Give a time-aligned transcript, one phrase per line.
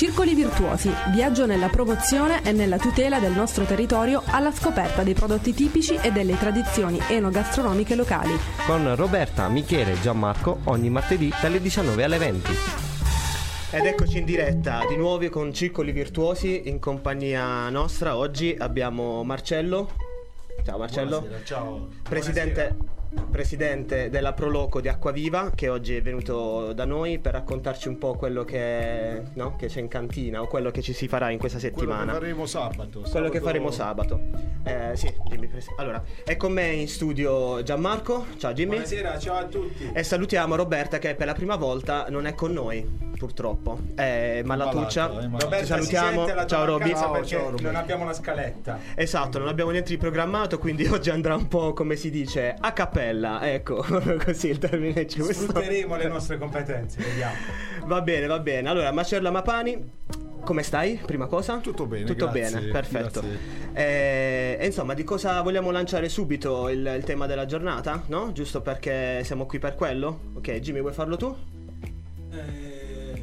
[0.00, 5.52] Circoli Virtuosi, viaggio nella promozione e nella tutela del nostro territorio alla scoperta dei prodotti
[5.52, 8.32] tipici e delle tradizioni enogastronomiche locali.
[8.64, 12.50] Con Roberta, Michele e Gianmarco ogni martedì dalle 19 alle 20.
[13.72, 18.16] Ed eccoci in diretta di nuovo con Circoli Virtuosi in compagnia nostra.
[18.16, 19.90] Oggi abbiamo Marcello.
[20.64, 21.20] Ciao Marcello.
[21.20, 21.88] Buonasera, ciao.
[22.08, 22.74] Presidente,
[23.30, 28.14] presidente della Proloco di Acquaviva che oggi è venuto da noi per raccontarci un po'
[28.14, 31.58] quello che, no, che c'è in cantina o quello che ci si farà in questa
[31.58, 32.12] Quello settimana.
[32.12, 32.88] che faremo sabato.
[33.00, 34.20] Quello sabato- che faremo sabato.
[34.62, 38.26] Eh, sì, Jimmy, pres- allora, è con me in studio Gianmarco.
[38.38, 38.70] Ciao Jimmy.
[38.72, 39.90] Buonasera, ciao a tutti.
[39.92, 42.86] E salutiamo Roberta che per la prima volta non è con noi,
[43.18, 43.78] purtroppo.
[43.94, 45.08] È malatuccia.
[45.08, 45.36] Malata, è malata.
[45.38, 46.46] Ti Roberta, salutiamo.
[46.46, 46.90] Ciao Roby.
[46.90, 48.78] Ciao, ciao, non abbiamo la scaletta.
[48.94, 52.72] Esatto, non abbiamo niente di programmato, quindi oggi andrà un po' come si dice a
[52.72, 53.84] cappella, ecco,
[54.24, 55.32] così il termine giusto.
[55.32, 57.34] Sfrutteremo le nostre competenze, vediamo.
[57.86, 58.68] Va bene, va bene.
[58.68, 59.90] Allora, Macerla Mapani,
[60.44, 61.00] come stai?
[61.04, 61.58] Prima cosa?
[61.58, 63.22] Tutto bene, Tutto grazie, bene, perfetto.
[63.72, 68.02] Eh, E, insomma, di cosa vogliamo lanciare subito il, il tema della giornata?
[68.06, 68.32] No?
[68.32, 70.20] Giusto perché siamo qui per quello?
[70.34, 71.36] Ok, Jimmy, vuoi farlo tu?
[72.32, 72.79] Eh,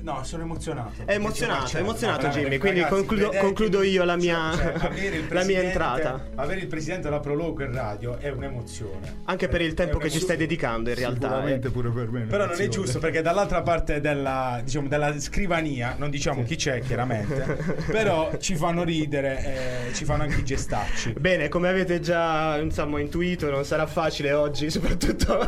[0.07, 1.03] no, sono emozionato.
[1.03, 4.73] È emozionato, è emozionato veramente, Jimmy, quindi ragazzi, concludo, vedete- concludo io la mia, cioè,
[4.77, 6.25] avere il la mia presidente- entrata.
[6.35, 9.21] Avere il presidente della Proloco in radio è un'emozione.
[9.25, 11.27] Anche per il tempo che ci stai dedicando in realtà.
[11.27, 11.71] Sicuramente eh.
[11.71, 12.21] pure per me.
[12.21, 16.79] Però non è giusto perché dall'altra parte della, diciamo, della scrivania, non diciamo chi c'è
[16.79, 17.57] chiaramente,
[17.91, 21.13] però ci fanno ridere, eh, ci fanno anche i gestacci.
[21.19, 25.45] Bene, come avete già insomma, intuito, non sarà facile oggi, soprattutto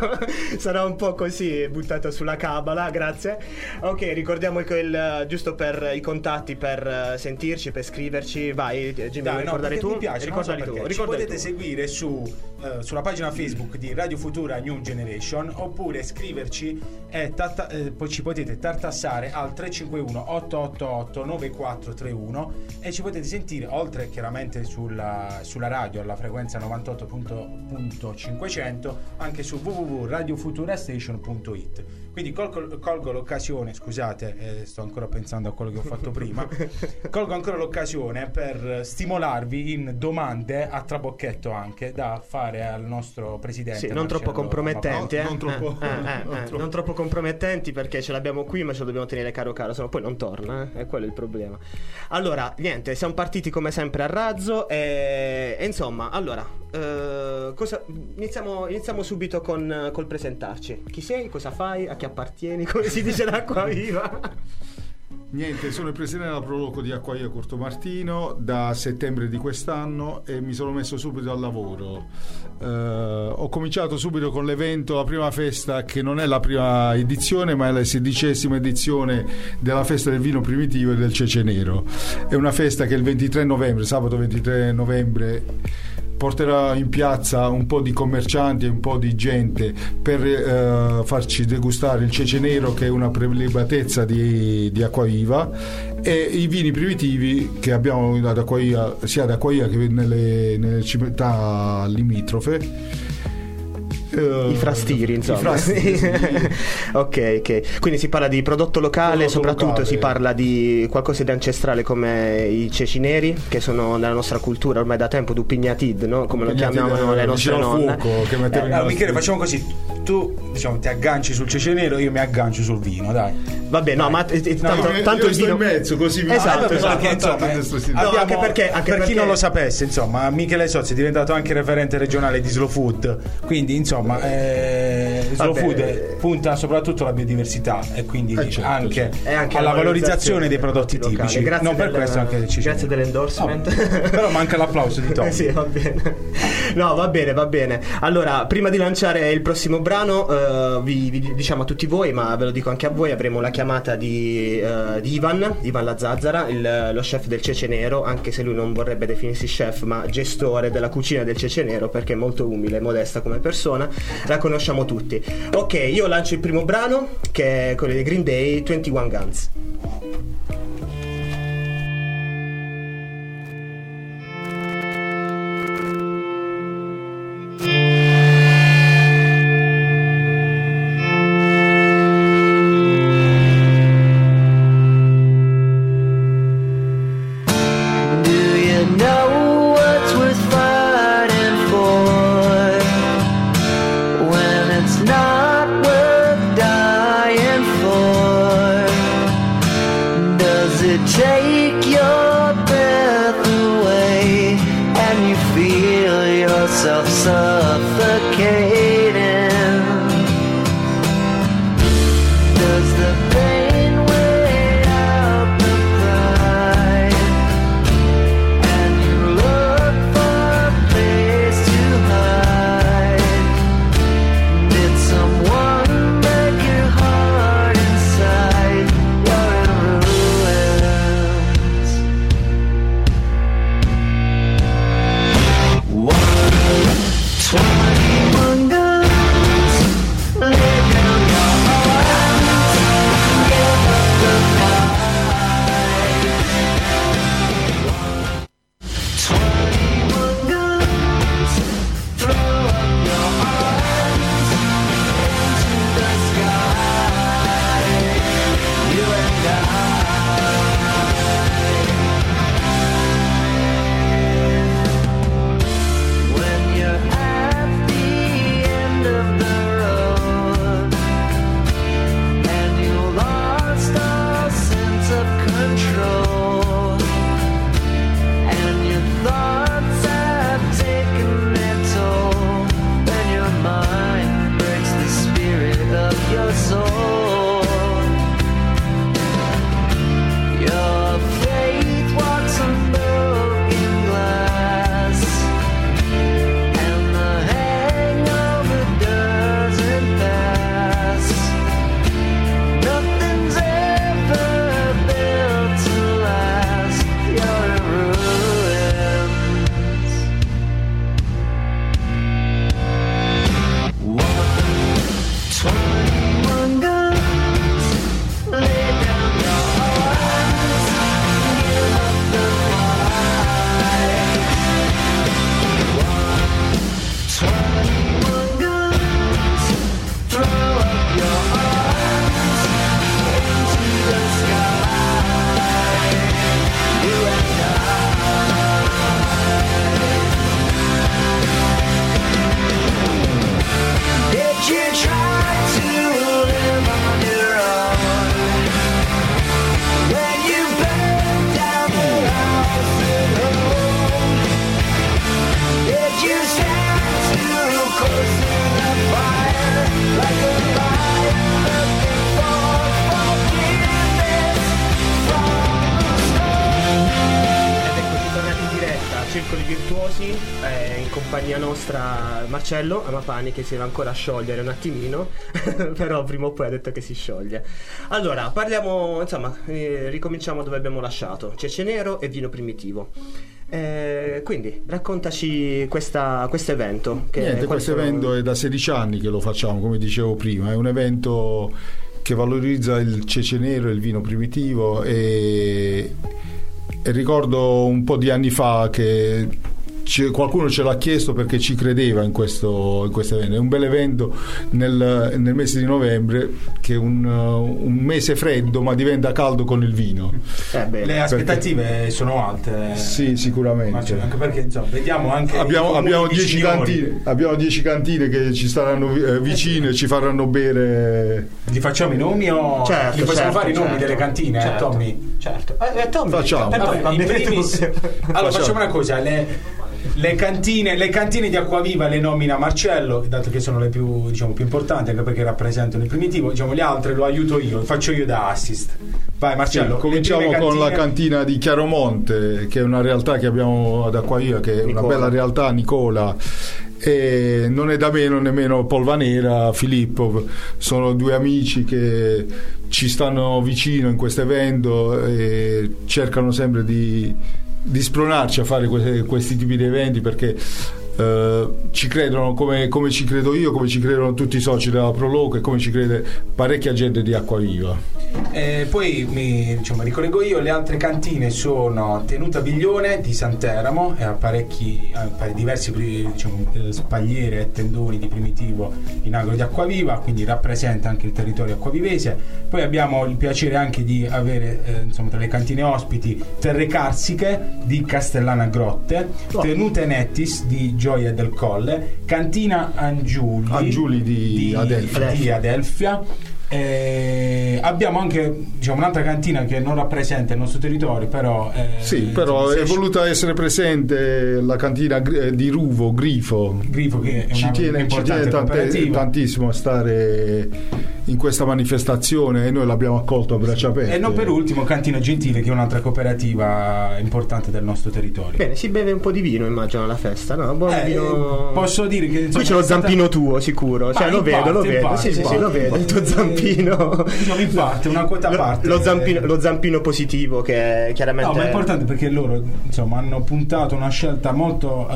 [0.58, 3.38] sarà un po' così buttato sulla cabala, grazie.
[3.82, 9.10] Ok, ricordiamo che il, giusto per i contatti per eh, sentirci, per scriverci, vai Jimmy,
[9.12, 9.90] vuoi Dai, no, ricordare tu?
[9.92, 10.82] mi piace, non so ricordali tu.
[10.84, 11.42] Ci ricordali potete tu.
[11.42, 17.70] seguire su, eh, sulla pagina Facebook di Radio Futura New Generation oppure scriverci e tatta-
[17.70, 24.64] eh, poi ci potete tartassare al 351 888 9431 e ci potete sentire oltre chiaramente
[24.64, 34.66] sulla, sulla radio alla frequenza 98.500 anche su www.radiofuturastation.it quindi colgo, colgo l'occasione scusate eh,
[34.66, 36.48] sto ancora pensando a quello che ho fatto prima
[37.10, 43.88] colgo ancora l'occasione per stimolarvi in domande a trabocchetto anche da fare al nostro presidente
[43.88, 45.24] Sì, non troppo Marcello compromettenti, No, eh?
[45.26, 46.58] non troppo- Eh, eh, eh, non eh, troppo.
[46.58, 49.88] non troppo compromettenti perché ce l'abbiamo qui, ma ce lo dobbiamo tenere caro caro, sennò
[49.90, 50.80] poi non torna, eh?
[50.82, 51.58] è quello il problema.
[52.10, 57.84] Allora, niente, siamo partiti come sempre a razzo e, e insomma, allora, eh, cosa-
[58.16, 60.84] iniziamo, iniziamo subito con, col presentarci.
[60.90, 64.20] Chi sei, cosa fai, a chi appartieni, come si dice l'acqua viva?
[65.32, 70.42] Niente, sono il presidente della Proloco di Acquaia Corto Martino da settembre di quest'anno e
[70.42, 72.08] mi sono messo subito al lavoro.
[72.60, 77.54] Eh, ho cominciato subito con l'evento, la prima festa che non è la prima edizione
[77.54, 79.24] ma è la sedicesima edizione
[79.60, 81.86] della festa del vino primitivo e del cece nero.
[82.28, 85.44] È una festa che il 23 novembre, sabato 23 novembre
[86.20, 91.46] porterà in piazza un po' di commercianti e un po' di gente per eh, farci
[91.46, 95.50] degustare il cece nero che è una prelibatezza di, di Acquaviva
[96.02, 101.86] e i vini primitivi che abbiamo ad Acquaviva, sia ad Acquaviva che nelle, nelle città
[101.88, 103.08] limitrofe
[104.12, 105.38] Eh, I frastiri, insomma.
[105.38, 106.00] i frastiri,
[106.94, 107.80] ok, ok.
[107.80, 109.86] Quindi si parla di prodotto locale, Prodotto soprattutto locale.
[109.86, 114.80] si parla di qualcosa di ancestrale come i ceci neri, che sono nella nostra cultura
[114.80, 116.26] ormai da tempo, dupignatid, no?
[116.26, 117.98] Come lo chiamavano le nostre vicino al nonne.
[118.00, 119.66] fuoco, che Eh, allora, nostri- Michele facciamo così
[120.04, 124.10] tu diciamo ti agganci sul cece nero io mi aggancio sul vino dai Vabbè, no,
[124.10, 126.98] ma eh, eh, tanto, io- tanto io il vino in mezzo, così mi- Esatto, esatto.
[126.98, 128.02] perché, insomma, a destra a sinistra.
[128.02, 130.96] No, abbiamo- anche perché- anche per chi perché- non lo sapesse, insomma, Michele Sozzi è
[130.96, 133.20] diventato anche referente regionale di Slow Food.
[133.46, 135.09] Quindi, insomma, まあ、えー。
[135.20, 139.58] Eh, Slow Vabbè, Food eh, punta soprattutto alla biodiversità e quindi Eh, certo, anche, E anche
[139.58, 141.16] alla la valorizzazione dei prodotti locali.
[141.18, 141.42] tipici.
[141.44, 143.74] Grazie non per del- questo anche ci Grazie dell'endorsement.
[143.76, 145.30] Vabbè, però manca l'applauso di Tom.
[145.40, 146.16] Sì, va bene.
[146.76, 147.80] No, va bene, va bene.
[148.02, 152.36] Allora, prima di lanciare il prossimo brano, eh, vi, vi diciamo a tutti voi, ma
[152.36, 155.98] ve lo dico anche a voi, avremo la chiamata di, eh, di Ivan, Ivan La
[155.98, 160.06] Zazzara, il- lo chef del Cece Nero, anche se lui non vorrebbe definirsi chef, ma
[160.10, 163.88] gestore della cucina del Cece Nero, perché è molto umile e modesta come persona.
[164.28, 165.09] La conosciamo tutti.
[165.54, 169.50] Ok, io lancio il primo brano, che è quello di Green Day, 21 Guns.
[372.70, 375.30] Nostra Marcello Amapani che si deve ancora sciogliere un attimino
[375.96, 377.64] però prima o poi ha detto che si scioglie.
[378.10, 383.10] Allora parliamo insomma eh, ricominciamo dove abbiamo lasciato cece nero e vino primitivo.
[383.72, 389.20] Eh, quindi raccontaci questa- questo evento che Niente, questo sono- evento è da 16 anni
[389.20, 391.72] che lo facciamo, come dicevo prima, è un evento
[392.24, 396.16] che valorizza il cece nero e il vino primitivo e,
[397.04, 399.48] e ricordo un po' di anni fa che
[400.10, 403.56] ci- qualcuno ce l'ha chiesto perché ci credeva in questo, in questo evento.
[403.56, 404.34] È un bel evento
[404.72, 406.50] nel, nel mese di novembre
[406.82, 410.34] che è un, uh, un mese freddo ma diventa caldo con il vino.
[410.72, 411.06] Eh, bene.
[411.06, 412.96] Le aspettative sono alte.
[412.96, 413.92] Sì, sicuramente.
[413.92, 416.76] Ma cioè, anche perché insomma, vediamo anche i Abbiamo, abbiamo, di 10 signori.
[416.78, 421.48] cantine, abbiamo 10 cantine che ci staranno eh, vicine e ci faranno bere.
[421.66, 424.04] Li facciamo i nomi o Certo, li possiamo certo, fare i nomi certo.
[424.06, 424.90] delle cantine, eh, Certo.
[424.90, 425.36] Tommy?
[425.38, 426.74] certo eh, eh, Tommy, Facciamo.
[426.74, 427.64] eh, Tommy,
[428.32, 429.48] Allora, facciamo una cosa, le,
[430.16, 434.54] le cantine, le cantine di Acquaviva le nomina Marcello, dato che sono le più, diciamo,
[434.54, 438.26] più importanti, anche perché rappresentano il primitivo, diciamo, le altre lo aiuto io, faccio io
[438.26, 438.98] da assist.
[439.38, 443.38] Vai Marcello, Sì, cominciamo prime con la cantine- cantina di Chiaromonte, che è una realtà
[443.38, 445.08] che abbiamo ad Acquaia, che è una Nicola.
[445.08, 446.36] bella realtà, Nicola.
[447.02, 450.46] E non è da meno nemmeno Polvanera, Filippo,
[450.78, 452.46] sono due amici che
[452.90, 457.34] ci stanno vicino in questo evento e cercano sempre di,
[457.82, 460.56] di spronarci a fare questi, questi tipi di eventi perché
[461.16, 465.12] eh, ci credono come, come ci credo io, come ci credono tutti i soci della
[465.12, 466.24] Proloco e come ci crede
[466.56, 467.98] parecchia gente di Acquaviva.
[468.52, 474.24] Eh, poi mi, diciamo, ricollego io, le altre cantine sono Tenuta Viglione di Santeramo, e
[474.24, 478.92] ha parecchi, pare- diversi diciamo, eh, spalliere e tendoni di primitivo
[479.24, 482.38] in agro di Acquaviva, quindi rappresenta anche il territorio acquavivese.
[482.70, 487.78] Poi abbiamo il piacere anche di avere eh, insomma, tra le cantine ospiti Terre Carsiche
[487.84, 489.30] di Castellana Grotte,
[489.62, 495.32] Tenute Nettis di Gioia del Colle, Cantina Angiuli, Angiuli di Adelfia.
[495.32, 496.22] di Adelfia.
[496.72, 501.72] Eh, abbiamo anche diciamo, un'altra cantina che non rappresenta il nostro territorio, però.
[501.74, 506.80] eh, Sì, però è voluta essere presente la cantina eh, di Ruvo, Grifo.
[506.88, 510.70] Grifo che Ci tiene, ci tiene tante- tantissimo a stare
[511.30, 514.14] in questa manifestazione e noi l'abbiamo accolto a braccia aperte.
[514.16, 518.58] E non per ultimo Cantina Gentile, che è un'altra cooperativa importante del nostro territorio.
[518.58, 520.74] Bene, si beve un po' di vino, immagino, alla festa, no?
[520.76, 521.72] Buon Eh, vino.
[521.74, 524.14] posso dire che insomma, Qui c'è lo è stata- zampino tuo, sicuro.
[524.14, 525.08] Cioè, lo vedo, lo parte, in vedo.
[525.08, 525.96] parte, sì, sì, in sì, lo parte, vedo.
[525.96, 526.34] Il tuo parte.
[526.34, 527.26] zampino.
[527.38, 528.88] Diciamo, in parte, una quota a Lo- parte.
[528.88, 531.52] Lo, zampino, lo zampino positivo che chiaramente.
[531.52, 535.08] No, ma è importante perché loro insomma, hanno puntato una scelta molto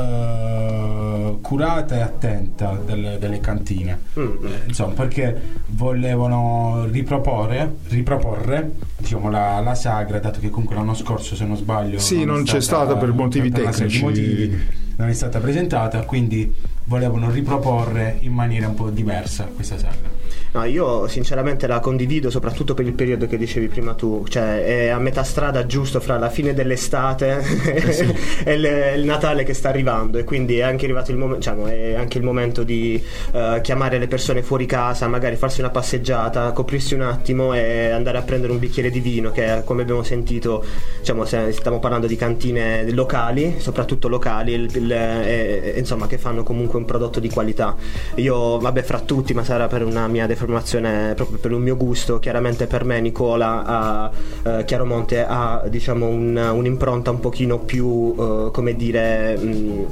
[1.14, 4.00] eh, curata e attenta delle, delle cantine.
[4.20, 4.46] Mm, mm.
[4.46, 11.36] Eh, insomma, perché volevano riproporre, riproporre diciamo, la, la sagra, dato che comunque l'anno scorso,
[11.36, 14.02] se non sbaglio, Sì, non c'è stata per motivi di tecnici.
[14.02, 14.60] motivi,
[14.96, 16.54] non è stata presentata, quindi
[16.86, 20.13] volevano riproporre in maniera un po' diversa questa sagra.
[20.54, 24.88] No, io sinceramente la condivido soprattutto per il periodo che dicevi prima tu, cioè è
[24.90, 27.42] a metà strada giusto fra la fine dell'estate
[28.46, 30.20] e il, il Natale che sta arrivando.
[30.20, 33.98] E quindi è anche arrivato il momento, diciamo, è anche il momento di eh, chiamare
[33.98, 38.52] le persone fuori casa, magari farsi una passeggiata, coprirsi un attimo e andare a prendere
[38.52, 40.64] un bicchiere di vino che come abbiamo sentito,
[41.00, 46.44] diciamo, stiamo parlando di cantine locali, soprattutto locali, il- il- e- e- insomma che fanno
[46.44, 47.76] comunque un prodotto di qualità.
[48.18, 52.20] Io, vabbè, fra tutti, ma sarà per una mia deformazione, proprio per un mio gusto,
[52.20, 54.12] chiaramente per me Nicola a
[54.44, 59.86] eh, Chiaromonte ha diciamo un- un'impronta un pochino più, eh, come dire, mh,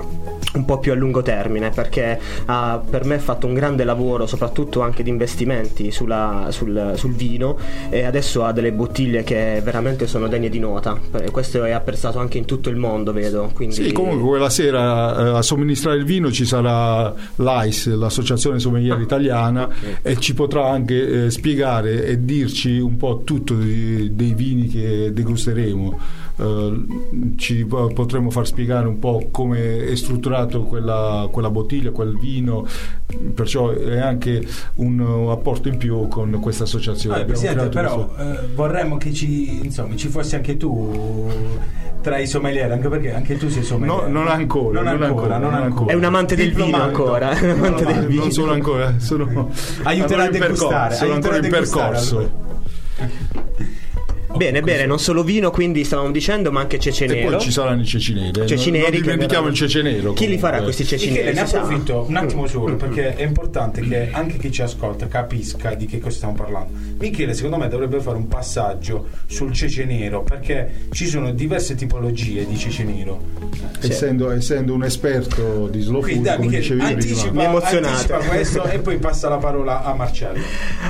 [0.54, 4.82] un po' più a lungo termine, perché ha per me fatto un grande lavoro, soprattutto
[4.82, 7.58] anche di investimenti sulla- sul, sul vino
[7.90, 11.00] e adesso ha delle bottiglie che veramente sono degne di nota.
[11.22, 13.50] Eh, Questo è apprezzato anche in tutto il mondo, vedo.
[13.54, 13.76] Quindi...
[13.76, 19.70] Sì, comunque quella sera eh, a somministrare il vino ci sarà l'AIS, l'Associazione Sommelier Italiana,
[20.02, 25.12] e ci potrà anche eh, spiegare e dirci un po' tutto di- dei vini che
[25.14, 26.00] degusteremo.
[26.42, 26.86] Eh,
[27.38, 32.66] ci po- potremo far spiegare un po' come è strutturato quella, quella bottiglia, quel vino,
[33.36, 34.42] perciò è anche
[34.76, 37.22] un apporto in più con questa associazione.
[37.22, 41.30] Abbiamo Presidente, però questo- eh, vorremmo che ci, insomma, ci fossi anche tu
[42.02, 44.02] tra i sommelier, anche perché anche tu sei sommelier.
[44.04, 45.92] No, non ancora, non non ancora, ancora, non non ancora.
[45.92, 47.30] È un amante del vino ancora.
[47.38, 48.30] è un amante del Non vino.
[48.32, 49.52] sono ancora, sono
[49.84, 52.18] Aiuterà a degustare, percorso, sono ancora in percorso.
[52.18, 52.40] allora.
[54.42, 57.30] Bene, bene, non solo vino, quindi stavamo dicendo, ma anche cece E nero.
[57.30, 58.48] poi ci saranno i ceci neri.
[58.48, 60.14] Ceci non, neri non che dimentichiamo il cece nero.
[60.14, 61.32] Chi li farà questi ceci neri?
[61.34, 65.08] ne approfitto un attimo Mm, solo mm, perché è importante che anche chi ci ascolta
[65.08, 66.74] capisca di che cosa stiamo parlando.
[66.98, 72.44] Michele, secondo me, dovrebbe fare un passaggio sul cece nero perché ci sono diverse tipologie
[72.48, 73.22] di cece nero.
[73.82, 76.88] Essendo, essendo un esperto di slow food, dai, come dicevi prima.
[76.96, 78.14] anticipa, Mi emozionato.
[78.28, 80.40] questo e poi passa la parola a Marcello.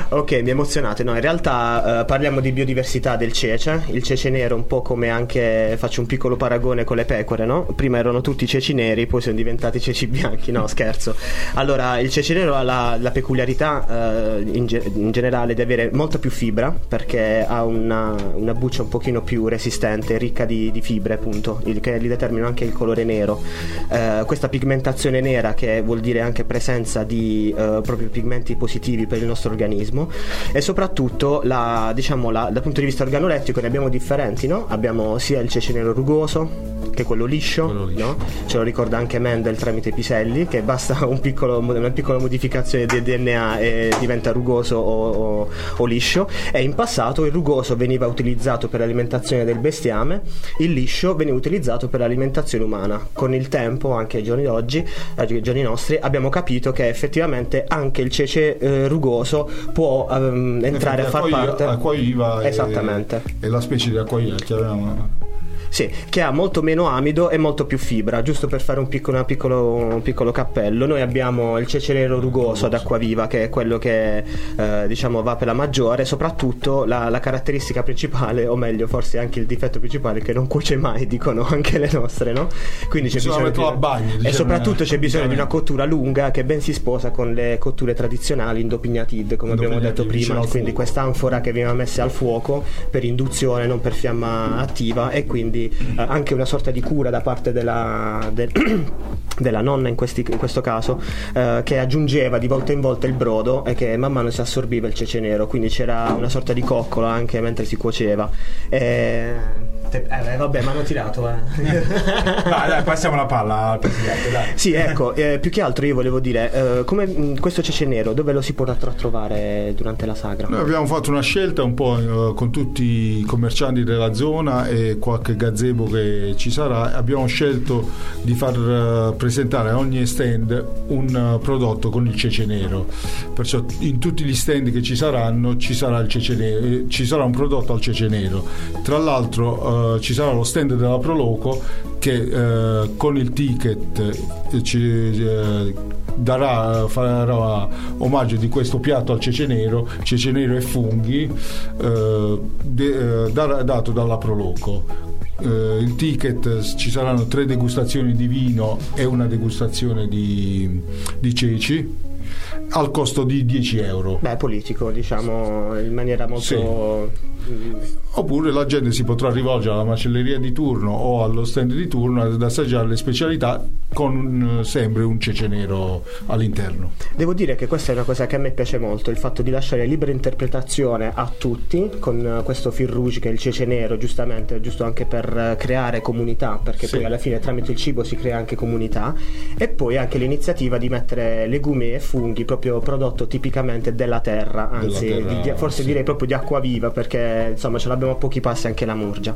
[0.09, 1.03] Ok, mi emozionate.
[1.03, 3.85] No, in realtà eh, parliamo di biodiversità del cece.
[3.87, 7.63] Il cece nero, un po' come anche faccio un piccolo paragone con le pecore, no?
[7.75, 10.51] Prima erano tutti ceci neri, poi sono diventati ceci bianchi.
[10.51, 11.15] No, scherzo.
[11.55, 15.89] Allora, il cece nero ha la, la peculiarità eh, in, ge- in generale di avere
[15.91, 20.81] molta più fibra perché ha una, una buccia un pochino più resistente, ricca di, di
[20.81, 23.41] fibre, appunto, il, che gli determina anche il colore nero.
[23.89, 29.17] Eh, questa pigmentazione nera, che vuol dire anche presenza di eh, proprio pigmenti positivi per
[29.17, 30.11] il nostro organismo,
[30.53, 34.65] e soprattutto la, diciamo, la- dal punto di vista organolettico ne abbiamo differenti, no?
[34.67, 38.05] Abbiamo sia il cece nero rugoso che quello liscio, Quello liscio.
[38.05, 38.17] no?
[38.47, 42.85] ce lo ricorda anche Mendel tramite i piselli, che basta un piccolo- una piccola modificazione
[42.85, 46.27] del DNA e diventa rugoso o, o- o liscio.
[46.51, 50.21] E in passato il rugoso veniva utilizzato per l'alimentazione del bestiame,
[50.57, 53.07] il liscio veniva utilizzato per l'alimentazione umana.
[53.13, 54.85] Con il tempo, anche ai giorni d'oggi,
[55.15, 61.03] ai giorni nostri, abbiamo capito che effettivamente anche il cece eh, rugoso può ehm, entrare
[61.03, 61.63] a far parte.
[61.63, 63.10] acqua viva è- Esattamente.
[63.39, 65.09] È la specie di acqua viva che avevamo
[65.71, 69.23] Sì, che ha molto meno amido e molto più fibra, giusto per fare un piccolo,
[69.23, 70.85] piccolo, un piccolo cappello.
[70.85, 75.23] Noi abbiamo il cece nero rugoso ad acqua viva, che è quello che eh, diciamo
[75.23, 76.03] va per la maggiore.
[76.03, 80.75] Soprattutto la, la caratteristica principale, o meglio, forse anche il difetto principale, che non cuoce
[80.75, 82.49] mai, dicono anche le nostre, no?
[82.89, 83.67] Quindi c'è bisogno.
[83.67, 87.11] a bagno, e diciamo, soprattutto c'è bisogno di una cottura lunga che ben si sposa
[87.11, 90.45] con le cotture tradizionali in doppinated, come abbiamo detto prima.
[90.45, 95.59] Quindi quest'anfora che veniva messa al fuoco per induzione, non per fiamma attiva, e quindi
[95.65, 98.51] eh, anche una sorta di cura da parte della, del-
[99.37, 101.01] della nonna in, questi- in questo caso,
[101.33, 104.87] eh, che aggiungeva di volta in volta il brodo e che man mano si assorbiva
[104.87, 108.29] il cece nero, quindi c'era una sorta di coccola anche mentre si cuoceva.
[108.69, 109.35] E
[109.93, 111.33] eh, beh, vabbè, mi hanno tirato, eh.
[111.61, 114.45] Dai, dai, passiamo la palla al presidente, dai.
[114.55, 118.13] Sì, ecco, eh, più che altro io volevo dire, eh, come mh, questo cece nero,
[118.13, 120.47] dove lo si potrà trovare durante la sagra?
[120.47, 122.83] Noi abbiamo fatto una scelta un po' eh, con tutti
[123.19, 126.93] i commercianti della zona e qualche gazebo che ci sarà.
[126.93, 127.89] Abbiamo scelto
[128.21, 132.87] di far eh, presentare a ogni stand un eh, prodotto con il cece nero.
[133.35, 137.31] Perciò in tutti gli stand che ci saranno ci sarà, nero, eh, ci sarà un
[137.31, 138.43] prodotto al cece nero.
[138.81, 141.61] Tra l'altro eh, ci sarà lo stand della Proloco
[141.99, 143.99] che eh, con il ticket
[144.51, 145.71] eh, ci
[146.15, 151.31] darà, farà omaggio di questo piatto al cece nero, cece nero e funghi,
[151.79, 155.09] eh, de- eh, dato dalla Proloco.
[155.41, 160.81] Eh, il ticket ci saranno tre degustazioni di vino e una degustazione di,
[161.19, 162.09] di ceci
[162.69, 164.19] al costo di 10 euro.
[164.21, 167.11] Beh, politico, diciamo, in maniera molto...
[167.21, 167.30] mh,
[168.13, 172.21] Oppure la gente si potrà rivolgere alla macelleria di turno o allo stand di turno
[172.21, 176.91] ad assaggiare le specialità con sempre un cece nero all'interno.
[177.15, 179.49] Devo dire che questa è una cosa che a me piace molto, il fatto di
[179.49, 183.97] lasciare libera interpretazione a tutti con eh, questo fil rouge che è il cece nero,
[183.97, 186.97] giustamente, giusto anche per eh, creare comunità, perché Sì.
[186.97, 189.13] poi alla fine tramite il cibo si crea anche comunità,
[189.57, 195.07] e poi anche l'iniziativa di mettere legumi e funghi, proprio prodotto tipicamente della terra, anzi
[195.07, 195.87] Della terra, di- forse sì.
[195.87, 199.33] direi proprio di acqua viva, perché insomma ce l'abbiamo a pochi passi anche la Murgia.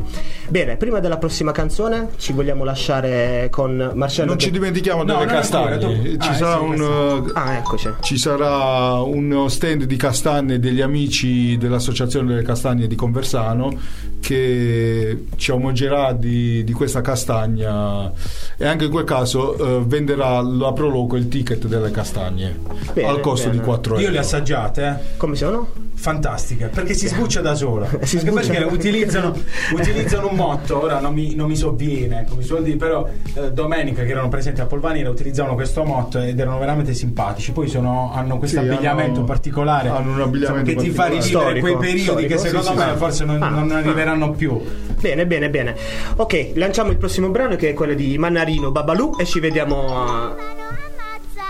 [0.50, 4.28] Bene, prima della prossima canzone ci vogliamo lasciare con Marcello...
[4.30, 5.78] Non che- ci dimentichiamo No, delle castagne.
[5.78, 5.94] dopo.
[6.04, 7.28] Ci Ah, sarà sì, un castagne.
[7.28, 7.90] eh, Ah, eccoci.
[8.02, 13.72] Ci sarà uno stand di castagne degli amici dell'Associazione delle Castagne di Conversano
[14.20, 18.12] che ci omaggerà di, di questa castagna
[18.58, 22.58] e anche in quel caso eh, venderà la Proloco il ticket delle castagne
[22.94, 23.60] Bene, al costo bene.
[23.60, 24.04] di 4 euro.
[24.06, 24.84] Io le ho assaggiate,
[25.14, 25.18] eh.
[25.18, 25.68] Come sono?
[25.96, 28.52] Fantastiche perché si sbuccia da sola Si sbuccia.
[28.52, 29.34] perché utilizzano,
[29.74, 33.52] utilizzano un motto ora non mi, non mi sovviene come si vuol dire però eh,
[33.52, 38.12] domenica che erano presenti a Polvanera utilizzavano questo motto ed erano veramente simpatici poi sono,
[38.14, 41.78] hanno questo Sì, abbigliamento hanno- particolare hanno un abbigliamento che ti fa rivivere Storico, quei
[41.78, 43.78] periodi che storico, secondo sì, me sì, forse non, Ah, non ah.
[43.78, 44.62] arriveranno più
[45.00, 45.76] Bene, bene, bene.
[46.16, 50.36] Ok, lanciamo il prossimo brano che è quello di Mannarino Babalù e ci vediamo a...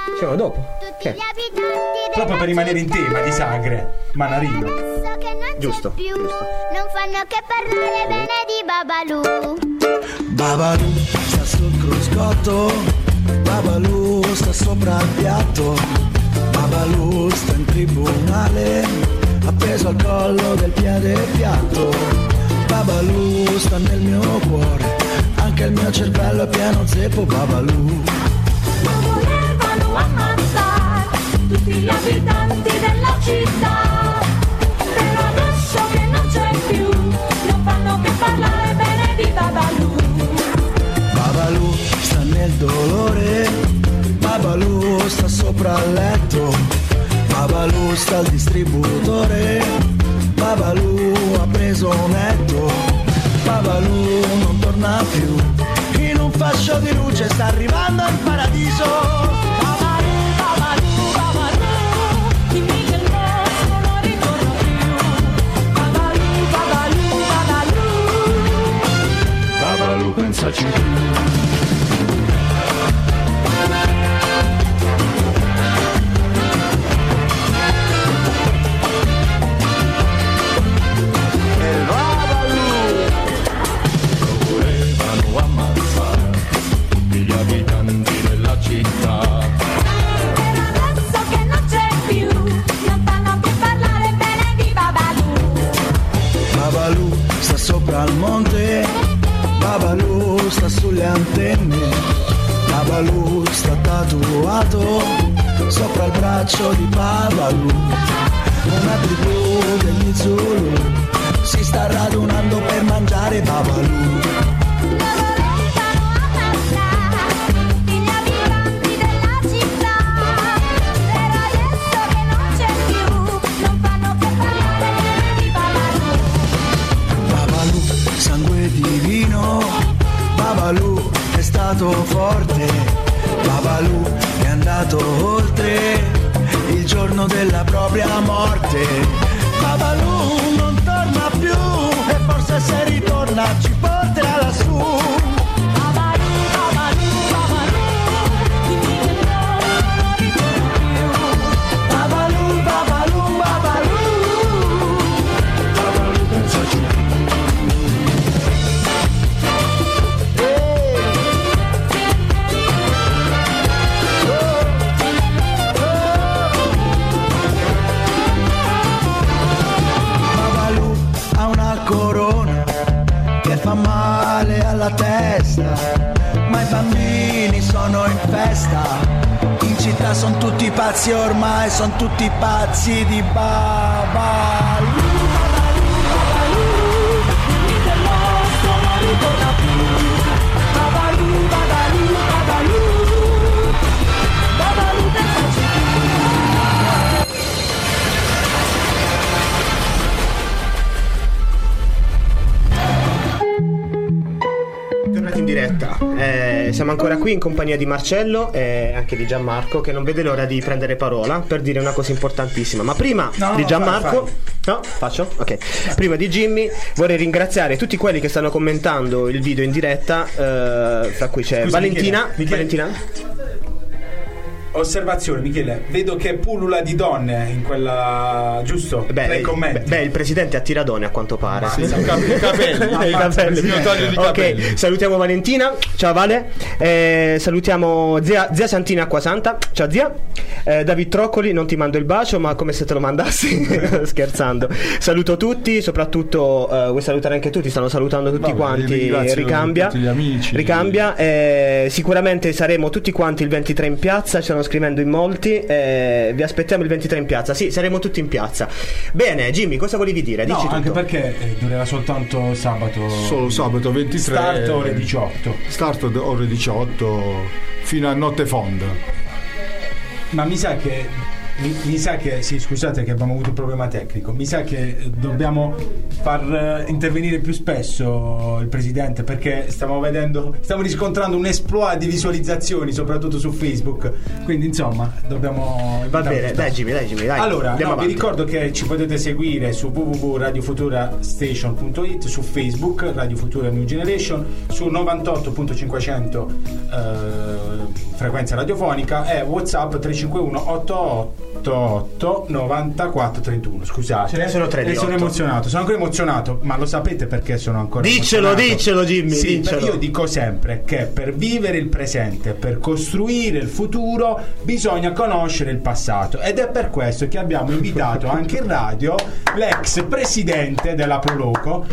[0.05, 0.65] Ci vediamo dopo.
[1.05, 1.11] Che?
[1.11, 6.01] gli abitanti proprio per rimanere in tema di sagre Manarino adesso che non Giusto, c'è
[6.01, 6.47] più, giusto.
[6.73, 9.21] non fanno che parlare bene di Babalù.
[10.33, 10.91] Babalù
[11.27, 12.71] sta sul cruscotto,
[13.43, 15.75] Babalù sta sopra il piatto,
[16.49, 18.87] Babalù sta in tribunale,
[19.45, 21.93] appeso al collo del piede piatto,
[22.65, 24.97] Babalù sta nel mio cuore,
[25.35, 28.01] anche il mio cervello è pieno zeppo, Babalù.
[28.81, 30.85] Lo volevano ammazzare
[31.47, 34.19] tutti gli abitanti della città.
[34.77, 39.95] Però adesso che non c'è più, non fanno che parlare bene di Babalù.
[41.13, 43.49] Babalù sta nel dolore,
[44.19, 46.53] Babalù sta sopra il letto,
[47.27, 49.63] Babalù sta al distributore,
[50.34, 52.71] Babalù ha preso un netto,
[180.95, 185.14] pazzi ormai, sono tutti pazzi di Babalu.
[205.55, 210.03] Diretta, Eh, siamo ancora qui in compagnia di Marcello e anche di Gianmarco che non
[210.03, 212.83] vede l'ora di prendere parola per dire una cosa importantissima.
[212.83, 214.33] Ma prima No, di Gianmarco, fai,
[214.65, 215.29] no, faccio?
[215.37, 215.93] Ok.
[215.95, 221.09] Prima di Jimmy vorrei ringraziare tutti quelli che stanno commentando il video in diretta, eh,
[221.11, 222.29] fra cui c'è Scusa, Valentina.
[222.35, 222.83] Michele, Michele.
[222.83, 223.44] Valentina?
[224.77, 228.61] Osservazione, Michele, vedo che pullula di donne in quella.
[228.63, 229.05] giusto?
[229.11, 229.89] Beh, beh, commenti.
[229.89, 231.67] beh, il presidente ha tiradone a quanto pare.
[231.69, 233.09] Sì, I cap- i capelli.
[233.09, 233.59] I capelli.
[233.59, 234.77] Il taglio di ok, capelli.
[234.77, 235.73] salutiamo Valentina.
[235.95, 236.51] Ciao Vale.
[236.77, 239.57] Eh, salutiamo zia, zia Santina Acquasanta.
[239.71, 240.13] Ciao zia.
[240.63, 243.65] Eh, David Troccoli, non ti mando il bacio, ma come se te lo mandassi.
[244.03, 244.67] Scherzando.
[244.99, 249.13] Saluto tutti, soprattutto eh, vuoi salutare anche tu, ti stanno salutando tutti Vabbè, quanti.
[249.35, 249.88] Ricambia.
[249.88, 250.55] tutti gli amici.
[250.55, 251.15] Ricambia.
[251.15, 255.60] Eh, sicuramente saremo tutti quanti il 23 in piazza, ci stanno scrivendo in molti.
[255.60, 257.54] Eh, vi aspettiamo il 23 in piazza.
[257.54, 258.67] Sì, saremo tutti in piazza.
[259.13, 260.45] Bene, Jimmy, cosa volevi dire?
[260.45, 260.99] No, Dici anche tutto.
[261.01, 263.08] perché eh, durerà soltanto sabato.
[263.10, 264.19] Solo sabato 23.
[264.19, 265.56] Start ore 18.
[265.67, 267.34] Start ore 18
[267.84, 268.86] fino a notte fonda.
[270.32, 271.35] Ma mi sa che.
[271.57, 274.33] Mi, mi sa che, sì, scusate che abbiamo avuto un problema tecnico.
[274.33, 275.73] Mi sa che dobbiamo
[276.21, 282.07] far eh, intervenire più spesso il presidente perché stiamo vedendo, stiamo riscontrando un esploit di
[282.07, 284.11] visualizzazioni, soprattutto su Facebook.
[284.43, 286.03] Quindi, insomma, dobbiamo.
[286.09, 286.71] Va bene, dai.
[286.71, 287.39] Jimmy, dai Jimmy, dai.
[287.39, 293.85] Allora, no, vi ricordo che ci potete seguire su www.radiofuturastation.it, su Facebook Radio Futura New
[293.85, 296.47] Generation, su 98.500
[296.91, 303.86] eh, frequenza radiofonica e WhatsApp 351 888 94 31.
[303.86, 307.58] Scusate, ne sono tre di E sono emozionato, sono ancora emozionato, ma lo sapete perché
[307.58, 308.73] sono ancora Diccelo, emozionato?
[308.75, 309.86] diccelo, Jimmy, Sì, diccelo.
[309.86, 315.78] io dico sempre che per vivere il presente, per costruire il futuro, bisogna conoscere il
[315.78, 319.15] passato ed è per questo che abbiamo invitato anche in radio
[319.56, 321.86] l'ex presidente della Proloco,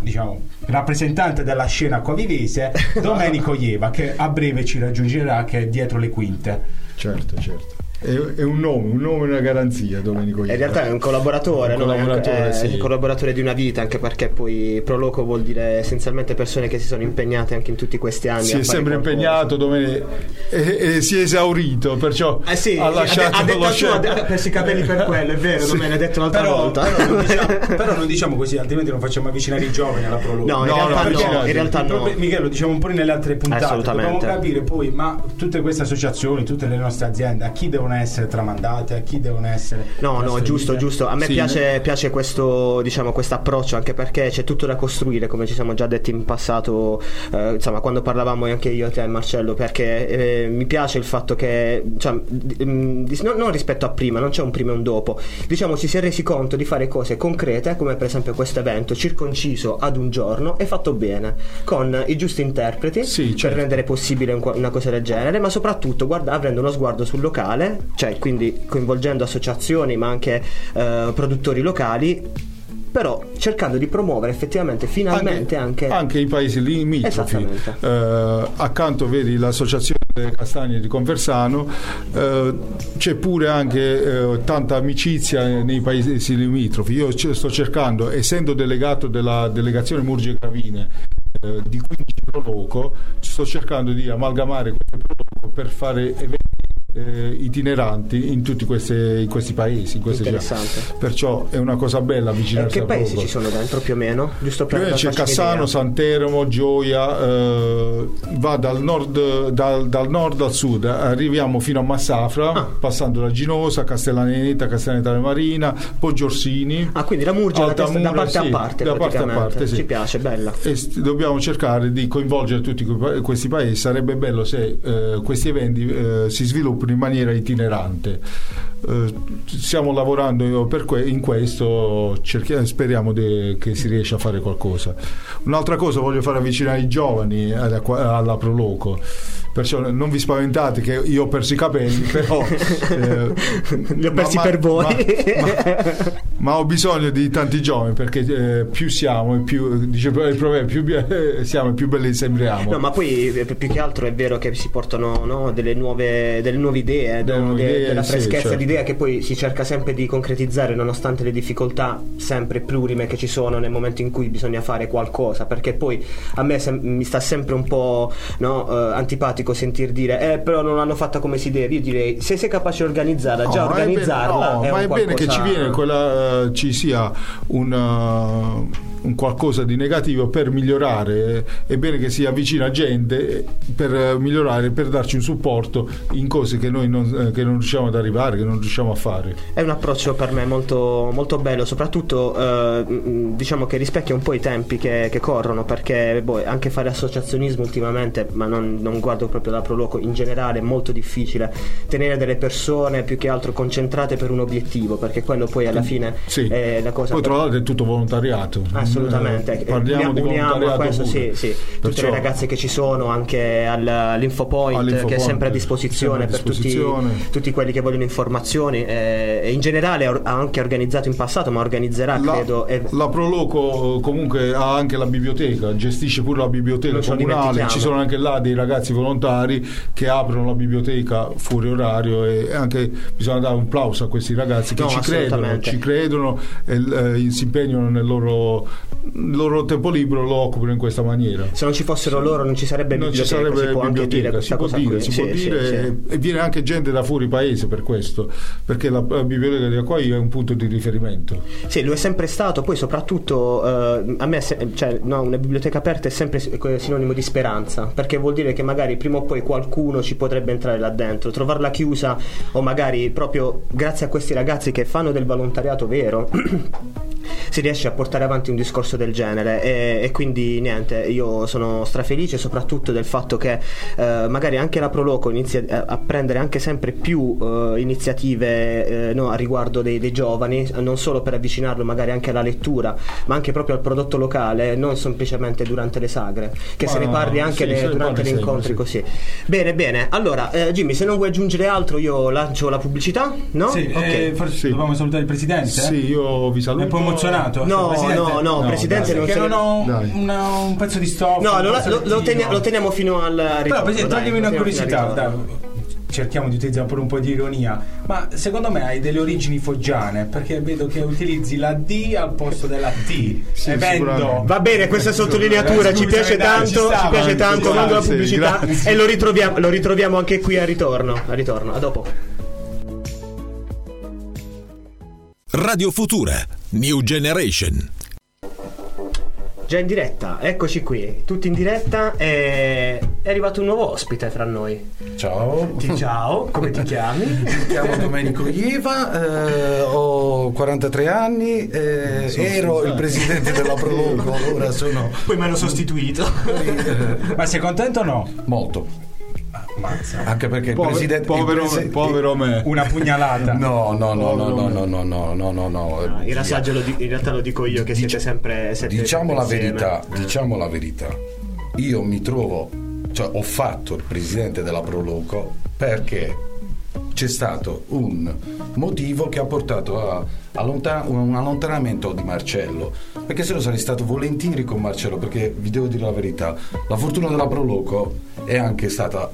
[0.00, 5.98] diciamo rappresentante della scena acquavivese, Domenico Ieva, che a breve ci raggiungerà che è dietro
[5.98, 6.62] le quinte.
[6.94, 7.87] Certo, certo.
[8.00, 11.74] È, è un nome, un nome e una garanzia, Domenico In realtà è un collaboratore,
[11.74, 11.84] Un no?
[11.92, 12.66] È collaboratore, è sì.
[12.66, 16.86] il collaboratore di una vita, anche perché poi Proloco vuol dire essenzialmente persone che si
[16.86, 18.44] sono impegnate anche in tutti questi anni.
[18.44, 19.10] Si a è sempre qualcosa.
[19.10, 20.06] impegnato, Domenico,
[20.50, 23.72] e, e si è esaurito, perciò Eh sì, ha lasciato ha, de- ha detto suo,
[23.72, 24.14] scena.
[24.14, 26.82] ha perso i capelli per quello, è vero, non me l'ha detto l'altra Però, volta.
[26.84, 30.46] però non diciamo, però non diciamo così, altrimenti non facciamo avvicinare i giovani alla Proloco.
[30.46, 32.12] No, in No, realtà no, no, in realtà no.
[32.16, 33.64] Michele, lo diciamo un po' nelle altre puntate.
[33.64, 34.12] Assolutamente.
[34.12, 38.26] Dobbiamo capire poi, ma tutte queste associazioni, tutte le nostre aziende, a chi devono essere
[38.26, 39.84] tramandate, a chi devono essere.
[40.00, 41.06] No, no, giusto, giusto.
[41.06, 41.32] A me Sì.
[41.34, 45.74] piace, piace questo, diciamo, questo approccio anche perché c'è tutto da costruire, come ci siamo
[45.74, 47.00] già detti in passato,
[47.32, 50.06] eh, insomma, quando parlavamo anche io e te, Marcello, perché
[50.44, 54.20] eh, mi piace il fatto che, cioè, d- mm, di- no- non rispetto a prima,
[54.20, 56.88] non c'è un prima e un dopo, diciamo, ci si è resi conto di fare
[56.88, 62.04] cose concrete, come per esempio questo evento, circonciso ad un giorno e fatto bene, con
[62.06, 63.56] i giusti interpreti Sì, per certo.
[63.56, 68.18] rendere possibile una cosa del genere, ma soprattutto guarda, avendo uno sguardo sul locale, cioè
[68.18, 72.22] quindi coinvolgendo associazioni ma anche eh, produttori locali,
[72.90, 77.46] però cercando di promuovere effettivamente finalmente anche, anche i paesi limitrofi.
[77.80, 81.68] Eh, accanto vedi l'associazione delle castagne di Conversano,
[82.12, 82.54] eh,
[82.96, 86.92] c'è pure anche eh, tanta amicizia nei paesi limitrofi.
[86.94, 90.88] Io ce- sto cercando, essendo delegato della delegazione Murge Gravine
[91.40, 96.57] eh, di 15 Proloco, sto cercando di amalgamare queste Proloco per fare eventi
[97.06, 100.36] eh, itineranti in tutti queste- in questi paesi, in queste città.
[100.36, 100.94] Interessante.
[100.98, 104.30] Perciò è una cosa bella avvicinarsi che a paesi ci sono dentro più o meno?
[104.40, 105.66] Giusto per, per c'è Cassano, un'idea.
[105.66, 108.08] Santeramo, Gioia, eh,
[108.38, 112.68] va dal nord, dal, dal nord al sud, arriviamo fino a Massafra, Ah.
[112.78, 116.88] passando da Ginosa, Castellaneta, Castellaneta Marina, Poggiorsini.
[116.92, 119.26] Ah, quindi la Murgia da, testa- da Altamura, parte sì, a parte da parte a
[119.26, 119.76] parte, sì.
[119.76, 120.52] Ci piace, bella.
[120.62, 122.84] E dobbiamo cercare di coinvolgere tutti
[123.22, 123.76] questi paesi.
[123.76, 128.20] Sarebbe bello se eh, questi eventi eh, si sviluppano in maniera itinerante.
[128.86, 129.12] Eh,
[129.46, 134.94] stiamo lavorando per que- in questo, cerchiamo- speriamo de- che si riesca a fare qualcosa.
[135.44, 139.00] Un'altra cosa voglio fare avvicinare i giovani alla, alla Proloco.
[139.50, 143.32] perciò non vi spaventate che io ho perso i capelli, però eh,
[143.96, 144.84] Li ho persi ma- per voi.
[145.40, 148.20] Ma, ma- ma ho bisogno di tanti giovani perché
[148.60, 152.70] eh, più siamo e più dice il proverbio, più be- siamo e più belli sembriamo.
[152.70, 156.40] No, ma poi eh, più che altro è vero che si portano no, delle, nuove,
[156.42, 158.56] delle nuove idee, Delle nuove de- idee, della sì, freschezza certo.
[158.58, 163.16] di idea che poi si cerca sempre di concretizzare nonostante le difficoltà sempre plurime che
[163.16, 165.46] ci sono nel momento in cui bisogna fare qualcosa.
[165.46, 166.04] Perché poi
[166.34, 170.62] a me sem- mi sta sempre un po' no, eh, antipatico sentir dire eh però
[170.62, 171.74] non l'hanno fatta come si deve.
[171.74, 174.70] Io direi se sei capace di organizzarla, già No, ma è bene- organizzarla no, è
[174.70, 177.10] ma è bene che ci, qualcosa- viene quella, eh, ci sia
[177.48, 181.46] un, uh, un qualcosa di negativo per migliorare.
[181.66, 186.70] È bene che si avvicina gente per migliorare, per darci un supporto in cose che
[186.70, 189.34] noi non, eh, che non riusciamo ad arrivare, che non riusciamo a fare.
[189.52, 192.84] È un approccio per me molto, molto bello, soprattutto eh,
[193.34, 197.62] diciamo che rispecchia un po' i tempi che, che corrono, perché boh, anche fare associazionismo
[197.62, 201.52] ultimamente, ma non, non guardo proprio la Proloco, in generale è molto difficile
[201.88, 206.14] tenere delle persone più che altro concentrate per un obiettivo, perché quello poi alla fine
[206.26, 206.46] Sì.
[206.46, 207.12] è la cosa...
[207.12, 208.62] Poi tra l'altro è tutto volontariato.
[208.88, 211.48] Assolutamente, Eh, parliamo di uniamo a questo, sì, sì.
[211.48, 215.50] tutte Perciò- le ragazze che ci sono anche al- all'infopoint, All'infopoint, che è sempre a
[215.50, 217.30] disposizione sempre a per tutti, disposizione.
[217.30, 221.60] tutti quelli che vogliono informazioni eh, e in generale ha anche organizzato in passato ma
[221.60, 226.98] organizzerà La, credo e- la Proloco comunque ha anche la biblioteca, gestisce pure la biblioteca
[227.00, 232.54] comunale, ci sono anche là dei ragazzi volontari che aprono la biblioteca fuori orario e
[232.54, 236.74] anche bisogna dare un plauso a questi ragazzi che No, ci credono, ci credono e
[236.76, 238.66] eh, si impegnano nel loro,
[239.14, 241.46] il loro tempo libero, lo occupano in questa maniera.
[241.52, 244.06] se non ci fossero loro non ci sarebbe Non ci biblioteca, sarebbe si può anche
[244.06, 245.00] dire questa si può cosa dire, qui.
[245.00, 246.12] si Sì, può sì, dire sì.
[246.14, 248.30] e- viene anche gente da fuori paese per questo,
[248.64, 251.42] perché la, la biblioteca di Acquai è un punto di riferimento.
[251.68, 255.78] Sì, lo è sempre stato, poi soprattutto eh, a me se- cioè, no, una biblioteca
[255.78, 260.02] aperta è sempre sinonimo di speranza, perché vuol dire che magari prima o poi qualcuno
[260.02, 262.16] ci potrebbe entrare là dentro, trovarla chiusa
[262.52, 266.28] o magari proprio grazie a questi ragazzi che fanno del volontariato vero.
[267.50, 271.84] Si riesce a portare avanti un discorso del genere e, e quindi niente, io sono
[271.84, 273.58] strafelice soprattutto del fatto che
[273.96, 279.14] eh, magari anche la Proloco inizia a, a prendere anche sempre più eh, iniziative eh,
[279.14, 283.34] no, a riguardo dei, dei giovani, non solo per avvicinarlo magari anche alla lettura, ma
[283.34, 287.40] anche proprio al prodotto locale, non semplicemente durante le sagre, che Ma se ne parli
[287.40, 289.04] anche sì, le- se durante gli incontri sempre, così.
[289.46, 290.06] Bene, bene.
[290.10, 293.68] Allora, eh, Jimmy, se non vuoi aggiungere altro, io lancio la pubblicità, no?
[293.68, 294.02] Sì, Ok.
[294.02, 294.68] eh, forse Sì.
[294.70, 295.68] dobbiamo salutare il presidente?
[295.68, 296.84] Sì, io vi È saluto.
[296.84, 297.64] un po' emozionato?
[297.64, 299.34] No, no, no, No, presidente dai.
[299.36, 300.10] non non ho Dai.
[300.14, 301.40] una- un pezzo di stoffa.
[301.40, 303.62] No, un lo, lo- lo tenia- lo teniamo fino al ritorno.
[303.62, 305.04] Però, Presidente, toglimi una curiosità.
[305.14, 305.66] dai.
[306.10, 307.78] Cerchiamo di utilizzare pure un po' di ironia.
[308.06, 310.24] Ma secondo me hai delle origini foggiane.
[310.24, 313.36] Perché vedo che utilizzi la D al posto della T.
[313.52, 313.74] Sì.
[313.76, 318.90] Va bene, questa sottolineatura ci piace tanto, ci piace tanto, mando la pubblicità grazie.
[318.90, 321.12] e lo ritroviamo, lo ritroviamo anche qui al ritorno.
[321.28, 322.06] Al ritorno, a dopo.
[325.50, 326.34] Radio Futura,
[326.70, 327.90] New Generation.
[329.68, 334.44] Già in diretta, eccoci qui, tutti in diretta e è arrivato un nuovo ospite tra
[334.44, 334.92] noi.
[335.16, 337.26] Ciao, Ti- Ciao, come ti chiami?
[337.26, 344.70] mi chiamo Domenico Ieva, eh, ho 43 anni, eh, ero il presidente della Proloco, ora
[344.70, 346.24] sono Poi mi hanno sostituito.
[346.46, 348.26] eh, Ma sei contento o no?
[348.46, 348.86] molto.
[349.78, 350.24] Ammazza.
[350.24, 351.32] Anche perché il Povero, presidente...
[351.32, 352.62] il povero, presi- povero me.
[352.66, 353.52] Una pugnalata.
[353.58, 356.00] No, no, no, no, no, no, no, no, no, no, no.
[356.24, 359.32] In realtà, lo di- in realtà lo dico io che siete Dici- sempre siete Diciamo
[359.34, 359.62] la insieme.
[359.64, 361.06] verità, diciamo la verità.
[361.76, 362.70] Io mi trovo,
[363.12, 366.36] cioè ho fatto il presidente della Proloco perché
[367.14, 368.32] c'è stato un
[368.74, 372.92] motivo che ha portato a, allontan- un allontanamento di Marcello.
[373.26, 376.56] Perché se no sarei stato volentieri con Marcello, perché vi devo dire la verità,
[376.88, 379.30] la fortuna della Proloco è anche stata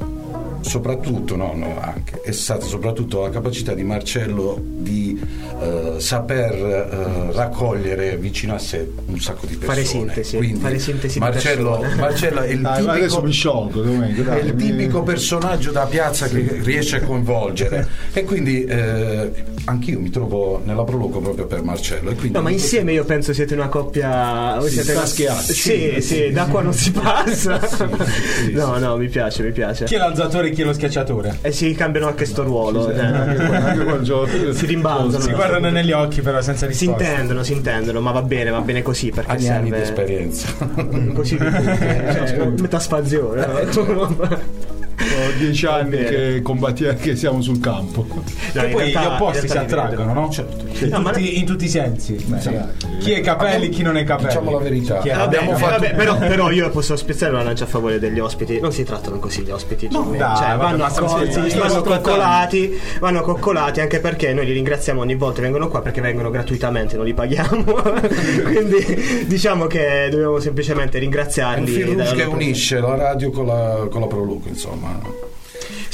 [0.64, 5.20] soprattutto, no, no, anche, è stata soprattutto la capacità di Marcello di
[5.60, 9.74] eh, saper eh, raccogliere vicino a sé un sacco di persone.
[9.74, 11.84] Fare sintesi, Quindi fare sintesi Marcello.
[11.96, 14.20] Marcello è il Dai, ma adesso tipico mi sciolgo, Domenico.
[14.22, 19.30] è dai, il mi- tipico personaggio da piazza che riesce a coinvolgere e quindi eh,
[19.66, 23.32] anch'io mi trovo nella proloco proprio per Marcello e quindi No, ma insieme io penso
[23.32, 24.56] siete una coppia.
[24.58, 25.00] voi Sì, siete una...
[25.06, 25.52] staschiati.
[25.54, 27.60] Sì, sì, da qua non si passa.
[28.52, 29.84] no, no, mi piace, mi piace.
[29.84, 31.38] Chi è l'alzatore e chi è lo schiacciatore?
[31.42, 32.90] E si cambiano anche sto ruolo.
[32.90, 32.98] eh.
[33.00, 35.22] anche qua- anche qua gio- Si rimbalzano.
[35.24, 37.02] Si guardano negli occhi, però senza Si risposta.
[37.04, 39.82] intendono, si intendono, ma va bene, va bene così perché anni e anni di serve
[39.82, 40.48] esperienza
[41.14, 43.46] così di tutti, cioè, metà spazione.
[45.38, 48.06] Dieci anni che combattiamo, che siamo sul campo.
[48.08, 50.28] No, e in poi realtà- gli opposti in si attraggono, no?
[50.80, 52.16] In, No, ma- tutti, in tutti i sensi.
[53.00, 54.28] Chi è capelli, chi non è capelli.
[54.28, 54.98] Diciamo la verità.
[54.98, 57.98] Chi è Vabbè, Abbiamo fatto- vabbè, però, però io posso spezzare una lancia a favore
[57.98, 58.58] degli ospiti.
[58.60, 59.88] Non si trattano così gli ospiti.
[59.88, 65.14] Dai, cioè, vabbè, vanno scherzando, vanno coccolati, vanno coccolati anche perché noi li ringraziamo ogni
[65.14, 67.62] volta che vengono qua perché vengono gratuitamente, non li paghiamo.
[68.44, 71.82] Quindi diciamo che dobbiamo semplicemente È un ringraziarli.
[71.82, 74.98] rouge della che unisce la radio con la, con la Proloco, insomma.
[75.06, 75.33] Uh,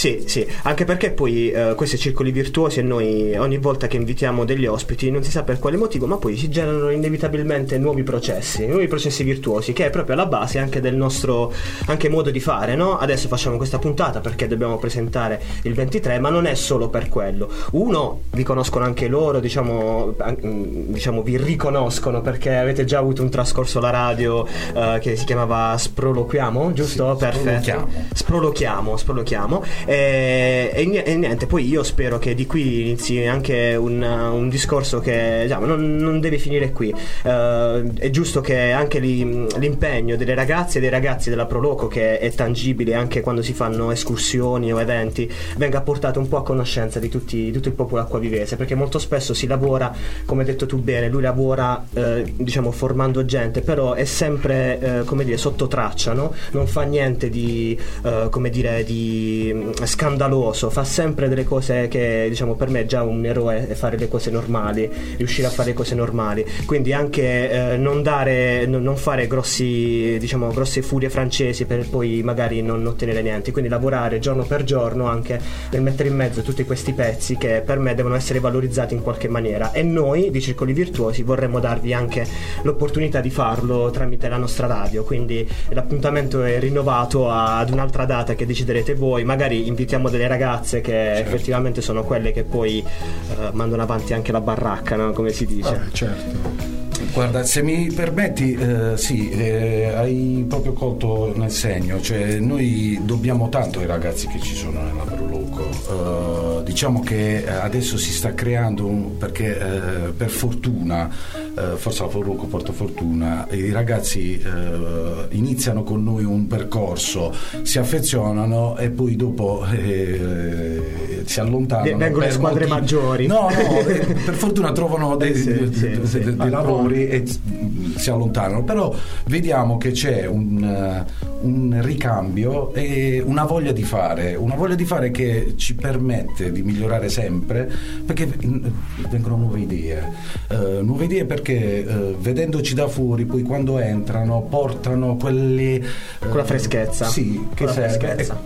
[0.01, 4.47] Sì, sì, anche perché poi eh, questi circoli virtuosi e noi ogni volta che invitiamo
[4.47, 8.67] degli ospiti, non si sa per quale motivo, ma poi si generano inevitabilmente nuovi processi,
[8.67, 11.53] nuovi processi virtuosi, che è proprio alla base anche del nostro
[11.85, 12.97] anche modo di fare, no?
[12.97, 17.51] Adesso facciamo questa puntata perché dobbiamo presentare il 23, ma non è solo per quello.
[17.73, 23.81] Uno, vi conoscono anche loro, diciamo, diciamo vi riconoscono perché avete già avuto un trascorso
[23.81, 27.17] alla radio eh, che si chiamava Sproloquiamo, giusto?
[27.17, 27.61] Perfetto.
[27.61, 27.89] sprolochiamo.
[28.15, 29.63] Sprolochiamo, sprolochiamo.
[29.91, 34.49] E, e ni- e niente, poi io spero che di qui inizi anche un, un
[34.49, 36.95] discorso che diciamo, non, non deve finire qui.
[37.25, 42.21] Eh, è giusto che anche l'i- l'impegno delle ragazze e dei ragazzi della Proloco, che
[42.21, 47.01] è tangibile anche quando si fanno escursioni o eventi, venga portato un po' a conoscenza
[47.01, 49.93] di, tutti, di tutto il popolo acquavivese, perché molto spesso si lavora,
[50.25, 55.05] come hai detto tu bene, lui lavora eh, diciamo formando gente, però è sempre eh,
[55.05, 56.33] come dire sotto traccia, no?
[56.53, 62.55] non fa niente di, eh, come dire, di scandaloso, fa sempre delle cose che diciamo
[62.55, 65.95] per me è già un eroe fare le cose normali, riuscire a fare le cose
[65.95, 71.89] normali, quindi anche eh, non dare, non non fare grossi, diciamo, grosse furie francesi per
[71.89, 76.43] poi magari non ottenere niente, quindi lavorare giorno per giorno anche nel mettere in mezzo
[76.43, 79.73] tutti questi pezzi che per me devono essere valorizzati in qualche maniera.
[79.73, 82.27] E noi di Circoli Virtuosi vorremmo darvi anche
[82.63, 88.47] l'opportunità di farlo tramite la nostra radio, quindi l'appuntamento è rinnovato ad un'altra data che
[88.47, 94.13] deciderete voi, magari invitiamo delle ragazze che effettivamente sono quelle che poi eh, mandano avanti
[94.15, 95.13] anche la baracca, no?
[95.13, 95.75] come si dice.
[95.89, 96.79] Eh, certo.
[97.13, 103.49] Guarda, se mi permetti, eh, sì, eh, hai proprio colto nel segno, cioè noi dobbiamo
[103.49, 106.59] tanto ai ragazzi che ci sono nella Proloco.
[106.61, 111.11] Eh, diciamo che adesso si sta creando, un- perché eh, per fortuna,
[111.57, 117.33] eh, forse la Proloco porta fortuna, i ragazzi eh, iniziano con noi un percorso,
[117.63, 121.97] si affezionano e poi dopo eh, si allontanano.
[121.97, 123.27] Vengono le squadre motivi- maggiori.
[123.27, 126.19] No, no, eh, per fortuna trovano dei, Eh sì, dei- sì, dei- sì.
[126.21, 127.25] dei- dei lavori e
[127.97, 128.95] si allontanano, però
[129.27, 134.85] vediamo che c'è un, eh, un ricambio e una voglia di fare, una voglia di
[134.85, 137.71] fare che ci permette di migliorare sempre
[138.05, 138.65] perché mm,
[139.09, 140.13] vengono nuove idee,
[140.49, 141.55] Eh, nuove idee perché
[141.87, 145.77] eh, vedendoci da fuori poi quando entrano portano quelli...
[145.77, 147.07] eh, Quella freschezza.
[147.07, 148.41] Sì, che serve freschezza.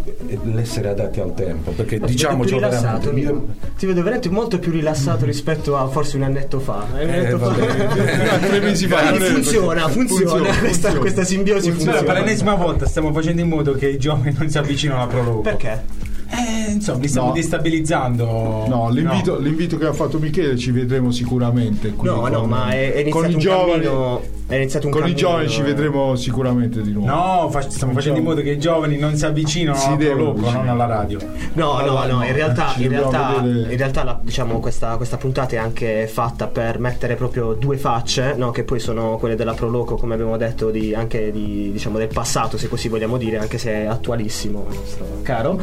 [0.44, 3.10] l'essere adatti al tempo, perché Ma ti vedo veramente...
[3.10, 6.86] io- ti vedo veramente molto più rilassato rispetto a forse un annetto fa.
[6.92, 7.48] Un Eh, annetto fa.
[7.48, 8.38] vabbè.
[8.46, 10.98] Tre mesi fa, è- funziona, funziona, funziona, questa, funziona.
[11.00, 12.02] questa simbiosi Scusa, funziona.
[12.12, 15.40] per l'ennesima volta stiamo facendo in modo che i giovani non si avvicinino alla Proloco.
[15.40, 16.03] Perché?
[16.36, 17.32] Eh, insomma, li stiamo No.
[17.34, 18.24] destabilizzando.
[18.68, 21.90] No, l'invito, l'invito che ha fatto Michele ci vedremo sicuramente.
[21.92, 24.20] qui No, no, con- ma è, è iniziato con i un giovani, cammino.
[24.46, 27.06] È iniziato un con i cammino- giovani ci vedremo sicuramente di nuovo.
[27.08, 30.32] No, fa- stiamo facendo in modo che i giovani non si avvicinino Si alla devono
[30.34, 31.18] Proloco, non alla radio.
[31.54, 35.16] No, no, Allora, no, no, in realtà, in realtà, in realtà la- diciamo, questa, questa
[35.16, 39.54] puntata è anche fatta per mettere proprio due facce, no, che poi sono quelle della
[39.54, 43.56] Proloco, come abbiamo detto, di- anche di, diciamo, del passato, se così vogliamo dire, anche
[43.56, 45.60] se è attualissimo, il nostro caro.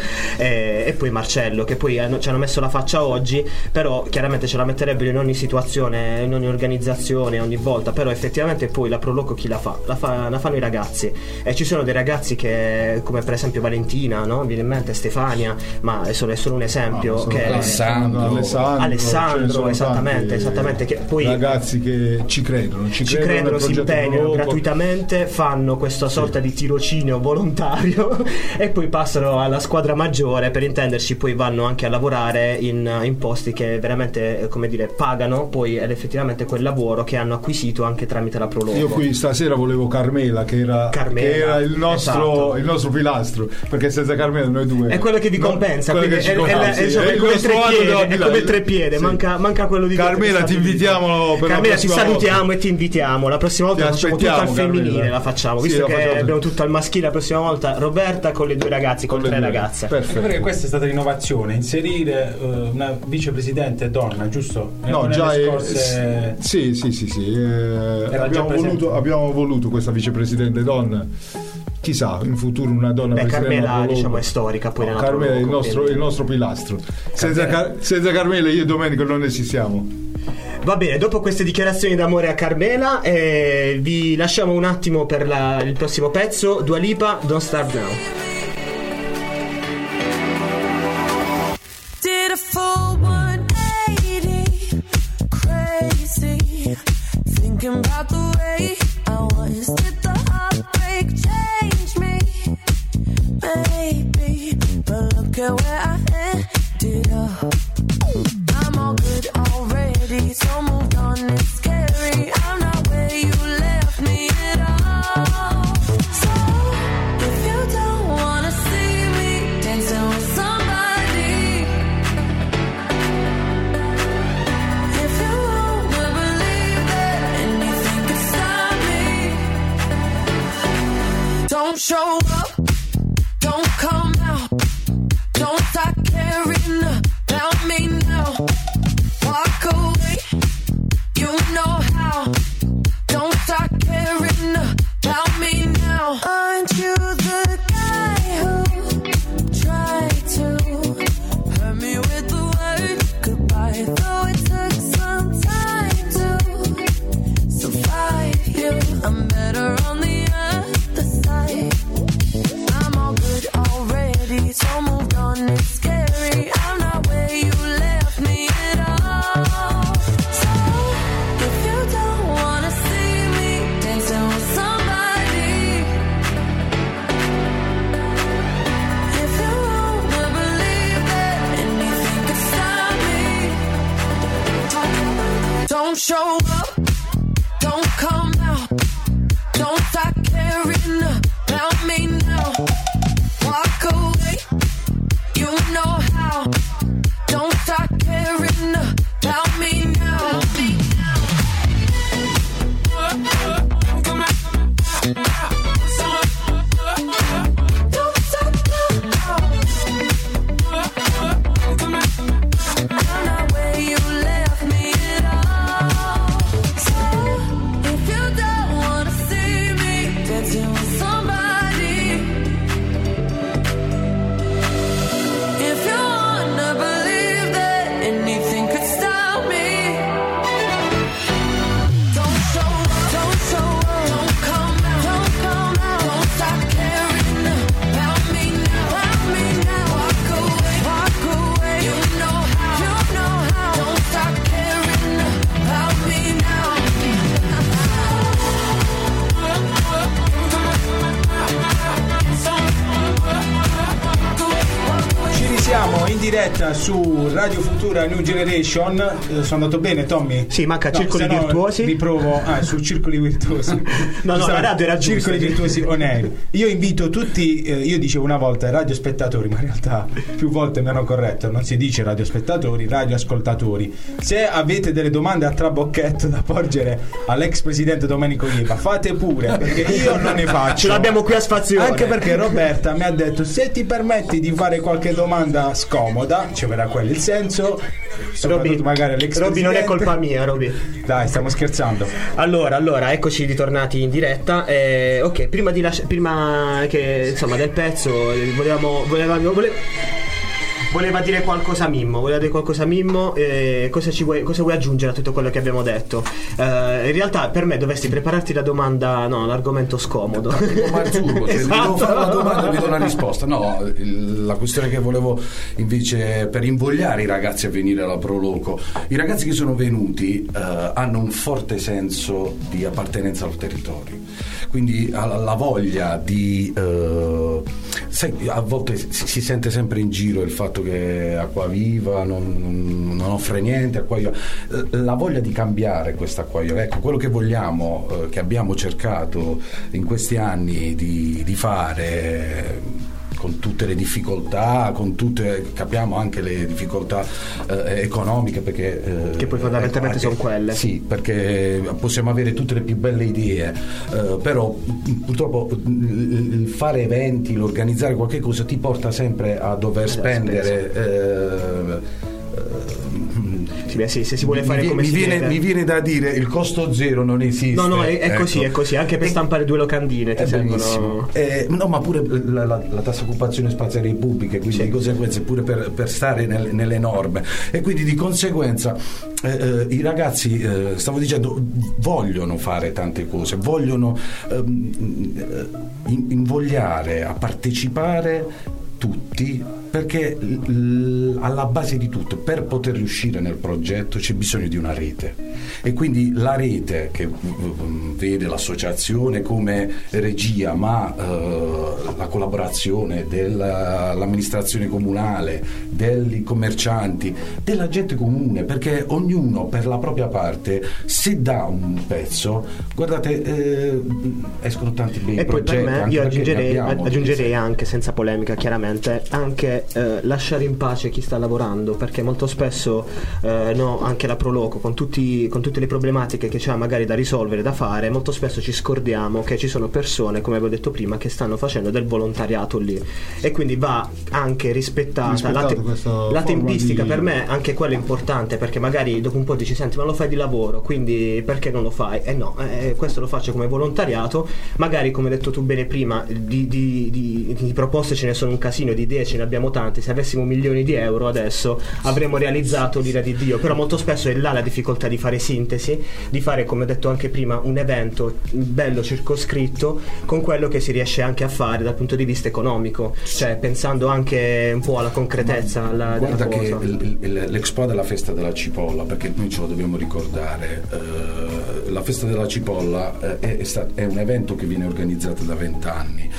[0.61, 4.45] E, e poi Marcello, che poi hanno- ci hanno messo la faccia oggi, però chiaramente
[4.47, 8.99] ce la metterebbero in ogni situazione, in ogni organizzazione, ogni volta, però effettivamente poi la
[8.99, 9.77] Proloco chi la fa?
[9.85, 11.11] La, fa- la fanno i ragazzi.
[11.43, 14.43] E ci sono dei ragazzi che, come per esempio Valentina, no?
[14.45, 17.13] Viene in mente Stefania, ma è solo, è solo un esempio.
[17.13, 18.19] No, sono che Alessandro.
[18.21, 23.59] Alessandro, Alessandro, sono esattamente, esattamente, che poi- ragazzi che ci credono, ci, ci credono, credono,
[23.59, 24.35] si impegnano Proloco.
[24.35, 28.23] gratuitamente, fanno questa sorta di tirocinio volontario
[28.57, 33.17] e poi passano alla squadra maggiore, per intenderci, poi vanno anche a lavorare in, in
[33.17, 38.05] posti che veramente, eh, come dire, pagano poi effettivamente quel lavoro che hanno acquisito anche
[38.05, 38.77] tramite la Prologo.
[38.77, 42.57] Io qui stasera volevo Carmela, che era, Carmela, che era il, nostro, esatto.
[42.57, 44.87] il nostro pilastro, perché senza Carmela noi due...
[44.89, 47.33] È quello che vi compensa, ci è, è- compensa, è- sì, è come
[48.37, 49.03] il treppiede, sì.
[49.03, 52.53] manca, manca quello di Carmela, ti invitiamo per la Carmela prossima salutiamo volta.
[52.53, 53.27] e ti invitiamo.
[53.27, 55.11] La prossima volta la facciamo tutta al femminile, Carmela.
[55.11, 55.59] la facciamo.
[55.59, 58.69] Sì, Visto la che abbiamo tutto al maschile, la prossima volta Roberta con le due
[58.69, 59.87] ragazzi, con, Con le tre ragazze.
[59.87, 60.19] Perfetto.
[60.31, 64.73] Perché questa è stata l'innovazione, inserire eh, una vicepresidente donna, giusto?
[64.85, 66.35] No, Nelle già è, scorse...
[66.39, 67.33] sì, sì, sì, sì.
[67.33, 71.05] eh, abbiamo, voluto, abbiamo voluto questa vicepresidente donna
[71.81, 75.33] chissà, in futuro una donna Beh, presidente Carmela, diciamo, è storica poi No, nella Carmela
[75.33, 76.77] è il nostro, il nostro pilastro.
[77.13, 79.99] Senza, Car- senza Carmela io e Domenico non esistiamo.
[80.63, 85.59] Va bene, dopo queste dichiarazioni d'amore a Carmela, eh, vi lasciamo un attimo per la-
[85.63, 86.61] il prossimo pezzo.
[86.61, 88.30] Dua Lipa, Don't Start Now.
[97.61, 99.67] Thinking about the way I was.
[99.67, 102.17] Did the heartbreak change me?
[103.39, 105.99] Maybe, but look at where I
[106.81, 107.70] ended up.
[131.81, 132.40] Show up,
[257.91, 258.99] Radio Futura New Generation.
[258.99, 260.45] Eh, sono andato bene, Tommy?
[260.47, 261.83] Sì, manca Circoli no Virtuosi.
[261.83, 263.81] Riprovo ah, su Circoli Virtuosi.
[264.23, 265.47] No, no, la radio era Circoli giusta.
[265.47, 266.31] Virtuosi on air.
[266.51, 270.89] Io invito tutti, eh, io dicevo una volta radiospettatori, ma in realtà più volte mi
[270.89, 273.93] hanno corretto, non si dice radiospettatori, radioascoltatori.
[274.19, 279.81] Se avete delle domande a trabocchetto da porgere all'ex presidente Domenico Iva, fate pure, perché
[279.81, 280.77] io non ne faccio.
[280.77, 281.87] Ce l'abbiamo qui a Spazione.
[281.87, 286.65] Anche perché Roberta mi ha detto se ti permetti di fare qualche domanda scomoda, ci
[286.67, 287.80] verrà quello il senso.
[288.43, 288.75] Roby,
[289.39, 290.71] Roby, non è colpa mia, Roby.
[291.05, 292.07] Dai, stiamo scherzando.
[292.35, 294.65] Allora, allora, eccoci ritornati in diretta.
[294.65, 299.71] Eh, ok, prima, di lasci- prima che insomma del pezzo, eh, volevamo, volevamo, vole-
[300.91, 302.19] voleva dire qualcosa Mimmo.
[302.19, 303.33] Voleva dire qualcosa Mimmo.
[303.35, 306.23] eh, cosa, ci vuoi, cosa vuoi aggiungere a tutto quello che abbiamo detto?
[306.57, 310.49] Eh, in realtà, per me dovresti prepararti la domanda, no, l'argomento scomodo.
[310.91, 311.81] Marzullo, cioè, Esatto.
[311.81, 313.45] devo fare la domanda e vi do la risposta.
[313.45, 315.39] No, la questione che volevo
[315.77, 320.91] invece per invogliare i ragazzi a venire alla Proloco, i ragazzi che sono venuti eh,
[320.93, 324.17] hanno un forte senso di appartenenza al territorio,
[324.69, 326.73] quindi la voglia di...
[328.11, 333.29] sai, a volte si, sente sempre in giro il fatto che acqua viva non, non
[333.31, 334.05] offre niente,
[334.91, 339.61] la voglia di cambiare questa acqua viva, ecco quello che vogliamo, eh, che abbiamo cercato
[339.91, 343.09] in questi anni di, di fare
[343.41, 347.25] con tutte le difficoltà, con tutte, capiamo anche le difficoltà
[347.67, 349.31] eh, economiche perché...
[349.31, 350.75] eh, Che poi fondamentalmente ecco, sono quelle.
[350.75, 353.73] Sì, perché possiamo avere tutte le più belle idee,
[354.13, 354.77] eh, però
[355.25, 361.99] purtroppo il fare eventi, l'organizzare qualche cosa ti porta sempre a dover spendere...
[362.55, 365.47] eh, eh, ottime, sì, se si vuole Mi fare vie- come mi si viene, deve.
[365.47, 367.75] mi viene da dire il costo zero non esiste.
[367.81, 368.41] No, no, è, è ecco.
[368.41, 371.27] così, è così, anche per stampare due locandine ti servono...
[371.33, 375.61] Eh, no, ma pure la, la, la tassa occupazione spaziale pubbliche, quindi di conseguenza pure
[375.61, 377.43] per, per stare nel- nelle norme.
[377.71, 378.95] E quindi di conseguenza
[379.43, 381.59] eh, eh, i ragazzi, eh, stavo dicendo,
[381.97, 384.17] vogliono fare tante cose, vogliono
[384.49, 388.45] ehm, eh, in- invogliare a partecipare
[388.97, 394.77] tutti perché l- alla base di tutto per poter riuscire nel progetto c'è bisogno di
[394.77, 395.35] una rete.
[395.83, 397.29] E quindi la rete che
[398.15, 408.63] vede l'associazione come regia ma eh, la collaborazione dell'amministrazione comunale dei commercianti della gente comune
[408.63, 412.65] perché ognuno per la propria parte se dà un pezzo
[412.95, 414.01] guardate eh,
[414.61, 418.55] escono tanti bei E poi per progetti me io aggiungerei, abbiamo aggiungerei anche, senza polemica
[418.55, 423.05] chiaramente, anche eh, lasciare in pace chi sta lavorando, perché molto spesso
[423.41, 427.15] eh, no, anche la Proloco, con, tutti- con tutte le problematiche che c'ha magari da
[427.15, 431.17] risolvere, da fare, molto spesso ci scordiamo che ci sono persone, come avevo detto prima,
[431.17, 433.01] che stanno facendo del volontariato lì.
[433.41, 437.97] E quindi va anche rispettata la, questa la tempistica di- per me, anche quello è
[437.97, 441.71] importante, perché magari dopo un po' dici, senti, ma lo fai di lavoro, quindi perché
[441.71, 442.21] non lo fai?
[442.23, 446.23] Eh no, eh, questo lo faccio come volontariato, magari come hai detto tu bene prima,
[446.27, 449.69] di, di- di- di proposte ce ne sono un casino, di idee ce ne abbiamo
[449.71, 454.29] tante, se avessimo milioni di euro adesso avremmo realizzato l'ira di Dio, però molto spesso
[454.29, 455.99] è là la difficoltà di fare sintesi,
[456.29, 460.91] di fare come ho detto anche prima un evento bello circoscritto con quello che si
[460.91, 465.09] riesce anche a fare dal punto di vista economico, cioè pensando anche un po' alla
[465.09, 469.67] concretezza alla, Guarda che il- il- l'Expo della festa della cipolla, perché noi ce lo
[469.67, 474.65] dobbiamo ricordare, eh, la festa della cipolla eh, è, è sta- è un evento che
[474.65, 476.29] viene organizzato da vent'anni.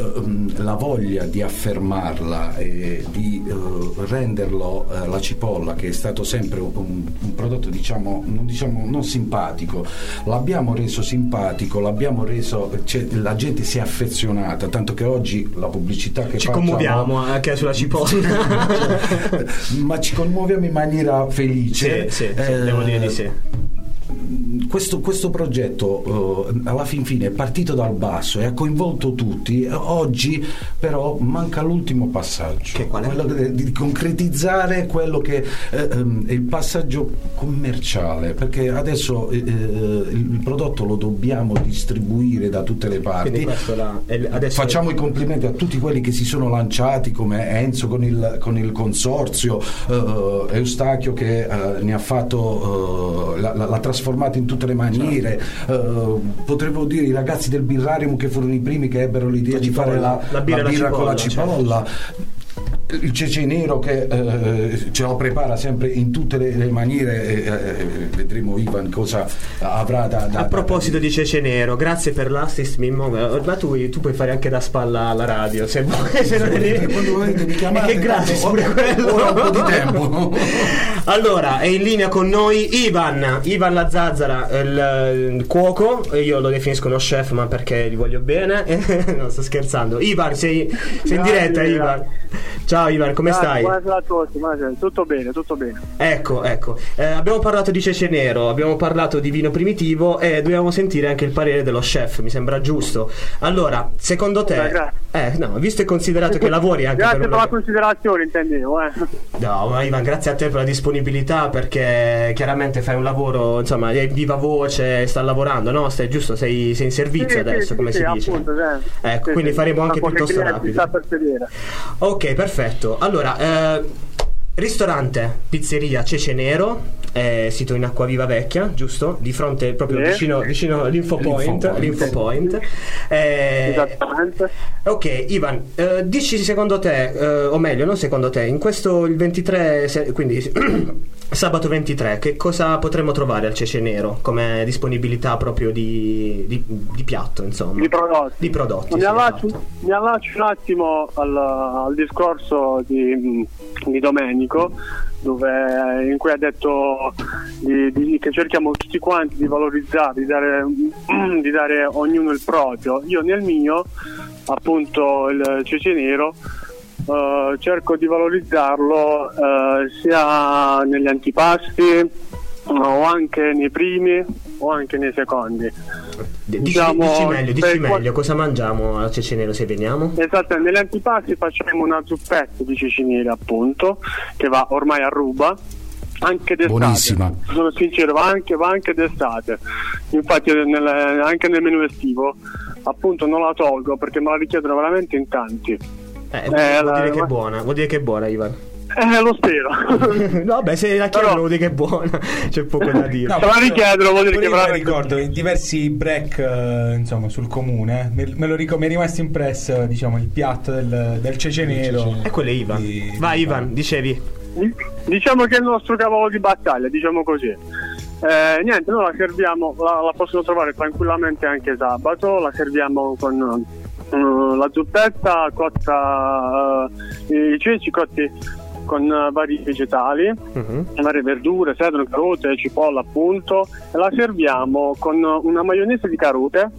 [0.00, 3.52] Eh, mm, la voglia di affermarla e di eh,
[4.06, 9.04] renderlo eh, la cipolla, che è stato sempre un, un prodotto diciamo non, diciamo non
[9.04, 9.84] simpatico,
[10.24, 15.68] l'abbiamo reso simpatico, l'abbiamo reso, cioè, la gente si è affezionata, tanto che oggi la
[15.68, 18.68] pubblicità che Ci facciamo commuoviamo anche sulla cipolla.
[19.84, 22.10] ma ci commuoviamo in maniera felice.
[22.10, 23.30] Sì, sì, Eh, devo dire di sì.
[24.70, 29.64] Questo, questo progetto eh, alla fin fine è partito dal basso e ha coinvolto tutti.
[29.64, 30.46] Eh, Oggi
[30.78, 33.06] però manca l'ultimo passaggio, Che qual è?
[33.08, 39.38] quello de- di concretizzare quello che eh, ehm, è il passaggio commerciale, perché adesso eh,
[39.38, 43.44] eh, il prodotto lo dobbiamo distribuire da tutte le parti.
[43.74, 48.04] La- è- Facciamo i complimenti a tutti quelli che si sono lanciati come Enzo con
[48.04, 54.38] il, con il consorzio, eh, Eustachio che eh, ne ha fatto, eh, l'ha, l'ha trasformato
[54.38, 56.20] in tutte le maniere, Certo.
[56.20, 59.60] eh, potremmo dire i ragazzi del birrarium che furono i primi che ebbero l'idea La
[59.60, 60.08] di fare cipolla.
[60.08, 62.38] la, La birra e la con la cipolla, certo.
[63.00, 67.84] Il cece nero che eh, ce lo prepara sempre in tutte le, le maniere, eh,
[68.14, 69.26] vedremo Ivan cosa
[69.60, 73.08] avrà da, da A proposito da- di Cece Nero, grazie per l'assist Mimmo.
[73.08, 76.24] Ma tu, tu puoi fare anche da spalla alla radio se vuoi.
[76.24, 76.86] Se non è.
[76.86, 79.08] Quando volete mi chiamate, che grazie tanto pure quello.
[79.08, 80.36] ho un po' di tempo.
[81.04, 86.50] Allora, è in linea con noi Ivan, Ivan La Zazzara, il, il cuoco, io lo
[86.50, 88.64] definisco uno chef ma perché gli voglio bene,
[89.16, 89.98] non sto scherzando.
[89.98, 90.70] Ivan, sei,
[91.02, 92.04] sei in diretta Ivan.
[92.64, 93.62] Ciao Ivan, come Grazie, stai?
[93.62, 94.70] Buonasera a tutti, buonasera.
[94.78, 95.80] tutto bene, tutto bene.
[95.96, 96.78] Ecco, ecco.
[96.94, 101.24] Eh, abbiamo parlato di cece nero, abbiamo parlato di vino primitivo e dobbiamo sentire anche
[101.24, 103.10] il parere dello chef, mi sembra giusto.
[103.40, 104.98] Allora, secondo te...
[105.12, 107.44] Eh, no, visto e considerato che lavori anche Grazie per per una...
[107.44, 108.80] la considerazione, intendevo.
[108.80, 108.90] Eh.
[109.38, 113.90] No, ma Ivan, grazie a te per la disponibilità perché chiaramente fai un lavoro, insomma,
[113.90, 115.88] è viva voce, sta lavorando, no?
[115.88, 118.30] Stai giusto, sei, sei in servizio Sì, adesso, sì, come sì, si dice.
[118.30, 118.52] appunto.
[119.00, 120.88] Ecco, quindi faremo anche piuttosto rapido.
[120.88, 121.48] per.
[121.98, 122.69] Ok, perfetto.
[122.98, 123.84] Allora, eh,
[124.54, 129.16] ristorante, pizzeria Cece Nero, eh, sito in Acquaviva Vecchia, giusto?
[129.20, 130.10] Di fronte, proprio Sì.
[130.10, 131.64] vicino, vicino all'Info Point.
[131.64, 132.60] L'Info l'Info Point.
[133.08, 134.50] Eh, Esattamente.
[134.84, 139.16] Ok, Ivan, eh, dici secondo te, eh, o meglio, non secondo te, in questo il
[139.16, 140.40] 23, se- quindi
[141.30, 147.04] sabato 23, che cosa potremmo trovare al Cece Nero come disponibilità proprio di, di- di
[147.04, 147.80] piatto, insomma?
[147.80, 148.34] Di prodotti.
[148.38, 149.64] Di prodotti, Mi sì, allaccio, esatto.
[149.80, 153.46] mi allaccio un attimo al, al discorso di,
[153.86, 154.72] di Domenico,
[155.20, 157.14] dove, in cui ha detto
[157.62, 160.64] che cerchiamo tutti quanti di valorizzare, di dare,
[161.40, 163.02] di dare ognuno il proprio.
[163.06, 163.84] Io nel mio,
[164.46, 166.34] appunto il cece nero,
[167.06, 172.28] eh, cerco di valorizzarlo eh, sia negli antipasti
[172.64, 174.24] o anche nei primi
[174.58, 175.70] o anche nei secondi.
[176.44, 180.12] Dici, Diciamo, dici meglio, dici meglio, cosa mangiamo al Cece Nero se veniamo?
[180.16, 183.98] Esatto, negli antipasti facciamo una zuppetta di ceci neri appunto,
[184.36, 185.56] che va ormai a ruba,
[186.20, 186.78] anche d'estate.
[186.78, 187.32] Buonissima.
[187.52, 189.58] Sono sincero, va anche, va anche d'estate.
[190.10, 192.36] Infatti nel- anche nel menù estivo
[192.82, 195.78] appunto non la tolgo perché me la richiedono veramente in tanti.
[196.32, 198.54] Eh, vuol Eh, vuol la- dire che è buona, vuol dire che è buona, Ivan.
[198.90, 199.68] Eh, lo spero.
[200.44, 202.10] no, vabbè, se la chiedono vuol dire che è buona,
[202.50, 203.28] c'è poco da dire.
[203.32, 207.46] No, Se la richiedono vuol dire che veramente- ricordo in diversi break eh, insomma sul
[207.46, 211.64] comune me, me lo ric- mi è rimasto impresso diciamo il piatto del, del cece
[211.66, 212.80] nero E quello è Ivan.
[212.82, 214.20] Di- Vai, Ivan, dicevi.
[215.04, 217.46] Diciamo che è il nostro cavallo di battaglia, diciamo così.
[217.46, 223.64] Eh, niente, noi la serviamo, la, la possono trovare tranquillamente anche sabato, la serviamo con
[224.10, 224.16] eh,
[224.56, 226.88] la zuppetta cotta,
[227.28, 228.30] eh, i ceci cotti
[228.86, 230.86] con eh, vari vegetali, Mhm.
[231.02, 236.70] varie verdure, sedano, carote, cipolla appunto, e la serviamo con una maionese di carote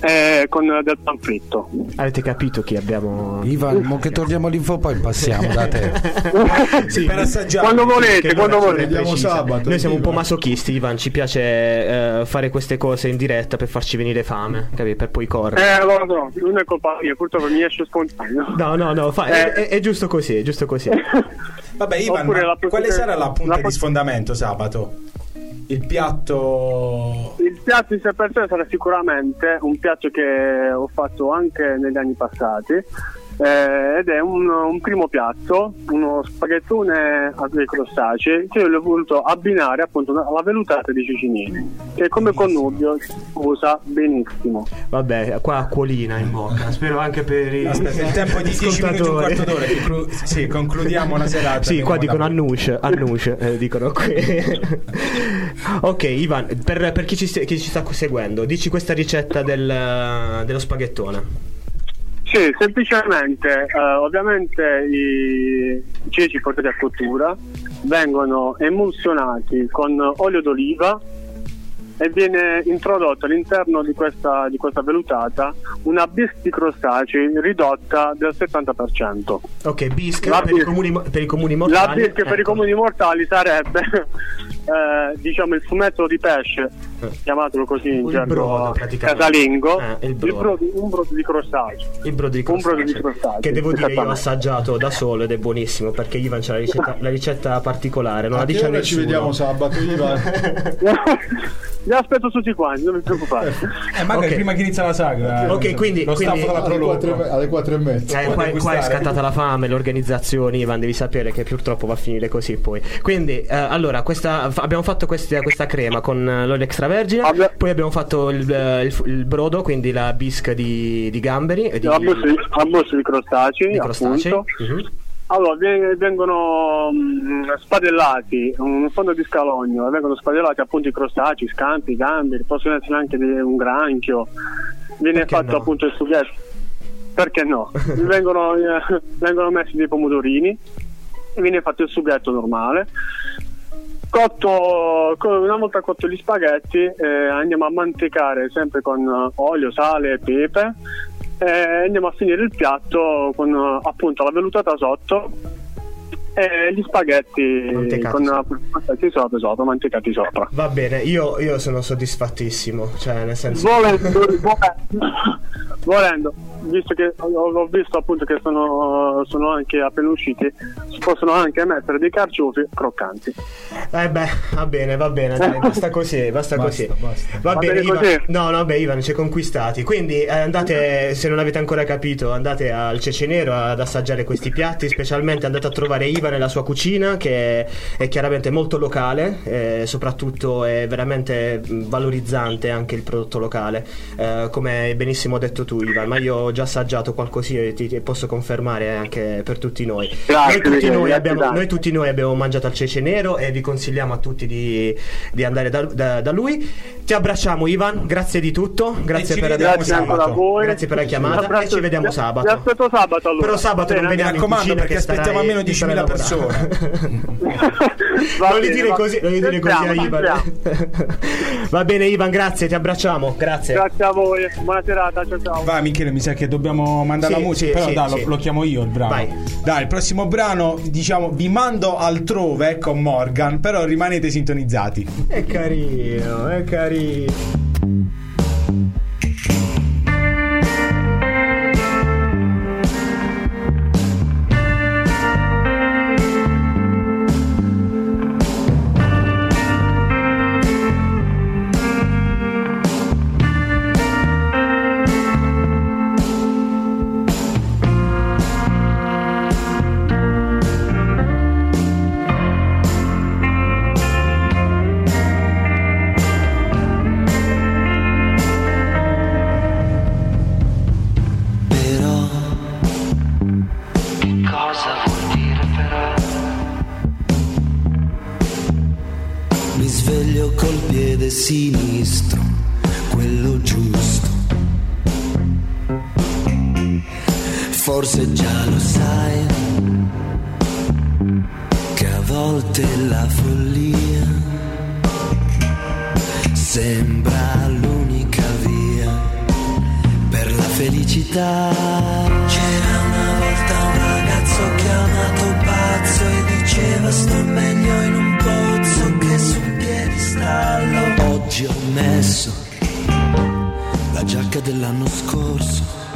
[0.00, 1.68] e con del pan fritto.
[1.96, 3.40] Avete capito chi abbiamo?
[3.44, 5.92] Ivan, mo che torniamo l'info poi passiamo da te.
[6.88, 9.04] Sì, per assaggiare Quando volete, quando volete.
[9.16, 10.96] Sabato, Noi siamo un po' masochisti, Ivan.
[10.96, 14.94] Ci piace eh, fare queste cose in diretta per farci venire fame, capi?
[14.94, 15.60] Per poi correre.
[15.62, 18.54] Eh, allora no, non è colpa mia, purtroppo mi esce spontaneo.
[18.56, 19.52] No, no, no, fa- Eh.
[19.52, 20.90] è, è- è giusto così, è giusto così.
[21.78, 22.26] vabbè Ivan
[22.68, 24.94] quale sarà la punta la di sfondamento sabato
[25.68, 31.30] il piatto Il piatto in sé per sé sarà sicuramente un piatto che ho fatto
[31.32, 32.74] anche negli anni passati
[33.38, 39.20] eh, ed è un, un primo piatto, uno spaghettone ai crostacei che io l'ho voluto
[39.20, 44.66] abbinare appunto alla velutata di cicinini che come connubio si usa benissimo.
[44.88, 46.70] Vabbè, qua acquolina in bocca.
[46.70, 50.10] Spero anche per i Aspetta, il tempo di 10 minuti un quarto d'ora che cru-
[50.10, 54.14] sì, concludiamo la serata Sì, qua dicono Annush, Annush eh, dicono qui.
[55.80, 60.58] ok, Ivan, per, per chi, ci, chi ci sta seguendo, dici questa ricetta del- dello
[60.58, 61.56] spaghettone.
[62.30, 67.34] Sì, semplicemente, eh, ovviamente i ceci portati a cottura
[67.84, 71.00] vengono emulsionati con olio d'oliva
[71.98, 78.34] e viene introdotto all'interno di questa, di questa velutata una bisca di crostacei ridotta del
[78.38, 79.38] 70%.
[79.64, 82.02] Ok, bisc La per, i comuni, mo- per i comuni La mortali.
[82.02, 82.50] bisca per i ecco.
[82.52, 83.80] comuni mortali sarebbe
[84.64, 86.70] eh, diciamo il fumetto di pesce,
[87.24, 90.38] chiamatelo così in Il gergo brodo, casalingo, Eh, il il brodo.
[90.38, 91.86] brodo- un brodo di crostacei.
[92.04, 94.90] Il brodo di Un brodo di crostaceo, crostaceo, Che devo dire io ho assaggiato da
[94.90, 98.52] solo ed è buonissimo perché Ivan c'ha la ricetta, la ricetta particolare, non la che
[98.52, 99.00] dice a ora ci nessuno.
[99.04, 100.20] vediamo sabato, Ivan?
[101.88, 103.54] Vi aspetto tutti quanti, non vi preoccupate.
[103.98, 104.34] eh, magari Ok.
[104.34, 106.84] prima che inizia la sagra Ok, eh, quindi- lo quindi- alle, Proloco.
[106.86, 108.20] quattro, e me- alle quattro e mezza.
[108.20, 111.94] Eh, qua, qua è scattata la fame, le organizzazioni, Ivan, devi sapere che purtroppo va
[111.94, 112.82] a finire così poi.
[113.00, 117.52] Quindi, eh, allora, questa, fa- abbiamo fatto questa, questa crema con eh, l'olio extravergine, Vabbè.
[117.56, 121.78] poi abbiamo fatto il, eh, il il brodo, quindi la bisca di, di gamberi, e
[121.78, 124.32] di, La busta di, crostacei, di crostacei.
[124.32, 124.44] appunto.
[124.58, 124.90] Mhm.
[125.30, 131.92] Allora, veng- vengono mm, spadellati un fondo di scalogno, vengono spadellati appunto i crostacei, scampi,
[131.92, 134.26] i gamberi, possono essere anche un granchio.
[134.98, 135.56] Viene Perché fatto no?
[135.58, 136.32] appunto il sughetto.
[137.14, 137.70] Perché no?
[138.04, 140.58] vengono, eh, vengono messi dei pomodorini
[141.34, 142.88] e viene fatto il sughetto normale.
[144.08, 150.12] Cotto, co- una volta cotto gli spaghetti eh, andiamo a mantecare sempre con olio, sale
[150.12, 150.74] e pepe
[151.38, 155.30] e andiamo a finire il piatto con eh, appunto la vellutata sotto
[156.34, 160.48] e gli spaghetti Mantecati con eh, spaghetti sopra, sopra, mantecati sopra.
[160.52, 163.68] Va bene, io, io sono soddisfattissimo, cioè nel senso...
[163.68, 164.56] Volendo, volendo,
[165.84, 170.52] volendo, visto che ho, visto appunto che sono, sono anche appena usciti,
[170.90, 173.34] si possono anche mettere dei carciofi croccanti.
[173.90, 176.86] Eh beh, va bene, va bene, dai, basta così, basta, Basta, così.
[177.00, 177.38] basta.
[177.40, 178.24] Va, Va bene, bene Ivan.
[178.28, 179.82] No, no, beh, Ivan, ci hai conquistati.
[179.82, 184.50] Quindi eh, andate, se non avete ancora capito, andate al Cece Nero ad assaggiare questi
[184.50, 189.82] piatti, specialmente andate a trovare Ivan nella sua cucina, che è chiaramente molto locale, eh,
[189.86, 193.86] soprattutto è veramente mh, valorizzante anche il prodotto locale.
[194.16, 197.88] Eh, come hai benissimo detto tu, Ivan, ma io ho già assaggiato qualcosina e ti,
[197.88, 200.08] ti posso confermare anche per tutti noi.
[200.26, 203.60] Grazie, noi, tutti noi abbiamo, noi tutti noi abbiamo mangiato al Cece Nero e vi
[203.60, 204.94] consigliamo a tutti di,
[205.32, 206.96] di andare da, da- da lui.
[207.08, 210.64] Ti abbracciamo Ivan, grazie di tutto, grazie per vediamo Grazie averci ancora a voi.
[210.66, 212.48] Grazie per la chiamata Abbraccio- e ci vediamo sabato.
[212.50, 213.46] Aspetto sabato allora.
[213.46, 214.22] Però sabato non Va bene?
[214.22, 216.18] veniamo Mi in raccomando, cucina perché aspettiamo almeno lì per 10.000 lavorare.
[218.38, 220.42] Va non gli bene, dire va- così, non gli dire così a Ivan.
[221.70, 223.34] Va bene Ivan, grazie, ti abbracciamo.
[223.36, 223.74] Grazie.
[223.74, 225.64] Grazie a voi, buona serata, ciao ciao.
[225.64, 228.24] Vai Michele, mi sa che dobbiamo mandare Sì, la musica, sì, però sì, dai, sì.
[228.24, 229.14] Lo, lo chiamo io il brano.
[229.14, 229.28] Vai.
[229.64, 235.06] Dai, il prossimo brano, diciamo, vi mando altrove con Morgan, però rimanete sintonizzati.
[235.28, 237.32] È carino, è carino.
[311.58, 312.52] Oggi ho messo
[314.12, 316.07] la giacca dell'anno scorso.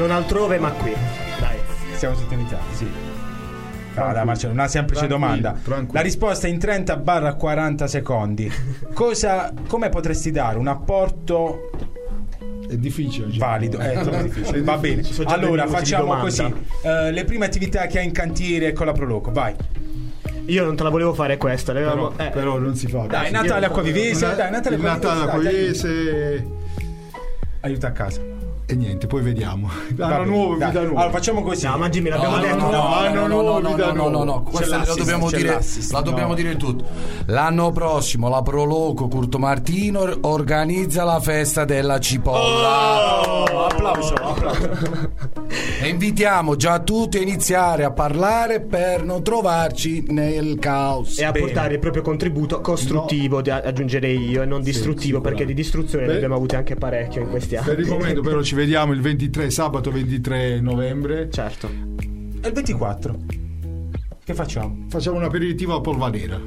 [0.00, 0.92] Non altrove, ma qui.
[1.38, 1.58] Dai.
[1.94, 2.88] Siamo sintonizzati, sì.
[3.92, 5.58] Dai, Marcello, una semplice Tranquillo, domanda.
[5.62, 5.92] tranquillo.
[5.92, 8.50] La risposta è in 30-40 secondi.
[8.94, 11.70] Cosa, come potresti dare un apporto
[12.66, 13.28] È difficile.
[13.30, 13.38] cioè.
[13.38, 13.78] valido?
[13.78, 14.62] Eh, è troppo difficile.
[14.62, 15.02] Va bene.
[15.02, 16.50] Sono già Allora, facciamo così.
[16.82, 19.54] Eh, le prime attività che hai in cantiere con la Proloco, vai.
[20.46, 21.74] Io non te la volevo fare questa.
[21.74, 23.00] Però, eh, però non si fa.
[23.00, 23.30] Dai.
[23.30, 26.12] Natale a io- Quavivese, Una- dai, Natale a il Natale a Quavivese, dai, dai.
[26.42, 26.58] Quavese
[27.60, 28.20] Aiuta a casa.
[28.70, 29.68] E niente, poi vediamo.
[29.98, 30.68] Anno nuovo, dai.
[30.68, 31.00] vita nuova.
[31.00, 31.66] Allora, facciamo così.
[31.66, 32.56] No, ma Jimmy, l'abbiamo No, detto.
[32.56, 34.50] no, no, Anno no, no, nuovo, no, vita no, no, no, no, nuova.
[34.60, 35.60] lo l'assist, dobbiamo dire,
[35.90, 36.34] la dobbiamo no.
[36.34, 36.84] dire tutto.
[37.26, 43.20] L'anno prossimo la Proloco Curto Martino organizza la festa della cipolla.
[43.28, 43.44] Oh,
[43.80, 44.70] applauso, applauso.
[45.80, 51.18] E invitiamo già tutti a iniziare a parlare per non trovarci nel caos.
[51.18, 51.46] E a Bene.
[51.46, 56.10] portare il proprio contributo costruttivo, di- aggiungerei io, e non distruttivo, perché di distruzione ne
[56.10, 57.66] Beh, abbiamo avute anche parecchio in questi anni.
[57.66, 61.30] Per il momento però ci vediamo il 23, sabato 23 novembre.
[61.30, 61.68] Certo.
[61.68, 63.16] E il 24.
[64.22, 64.86] Che facciamo?
[64.88, 66.40] Facciamo un aperitivo a polvanera.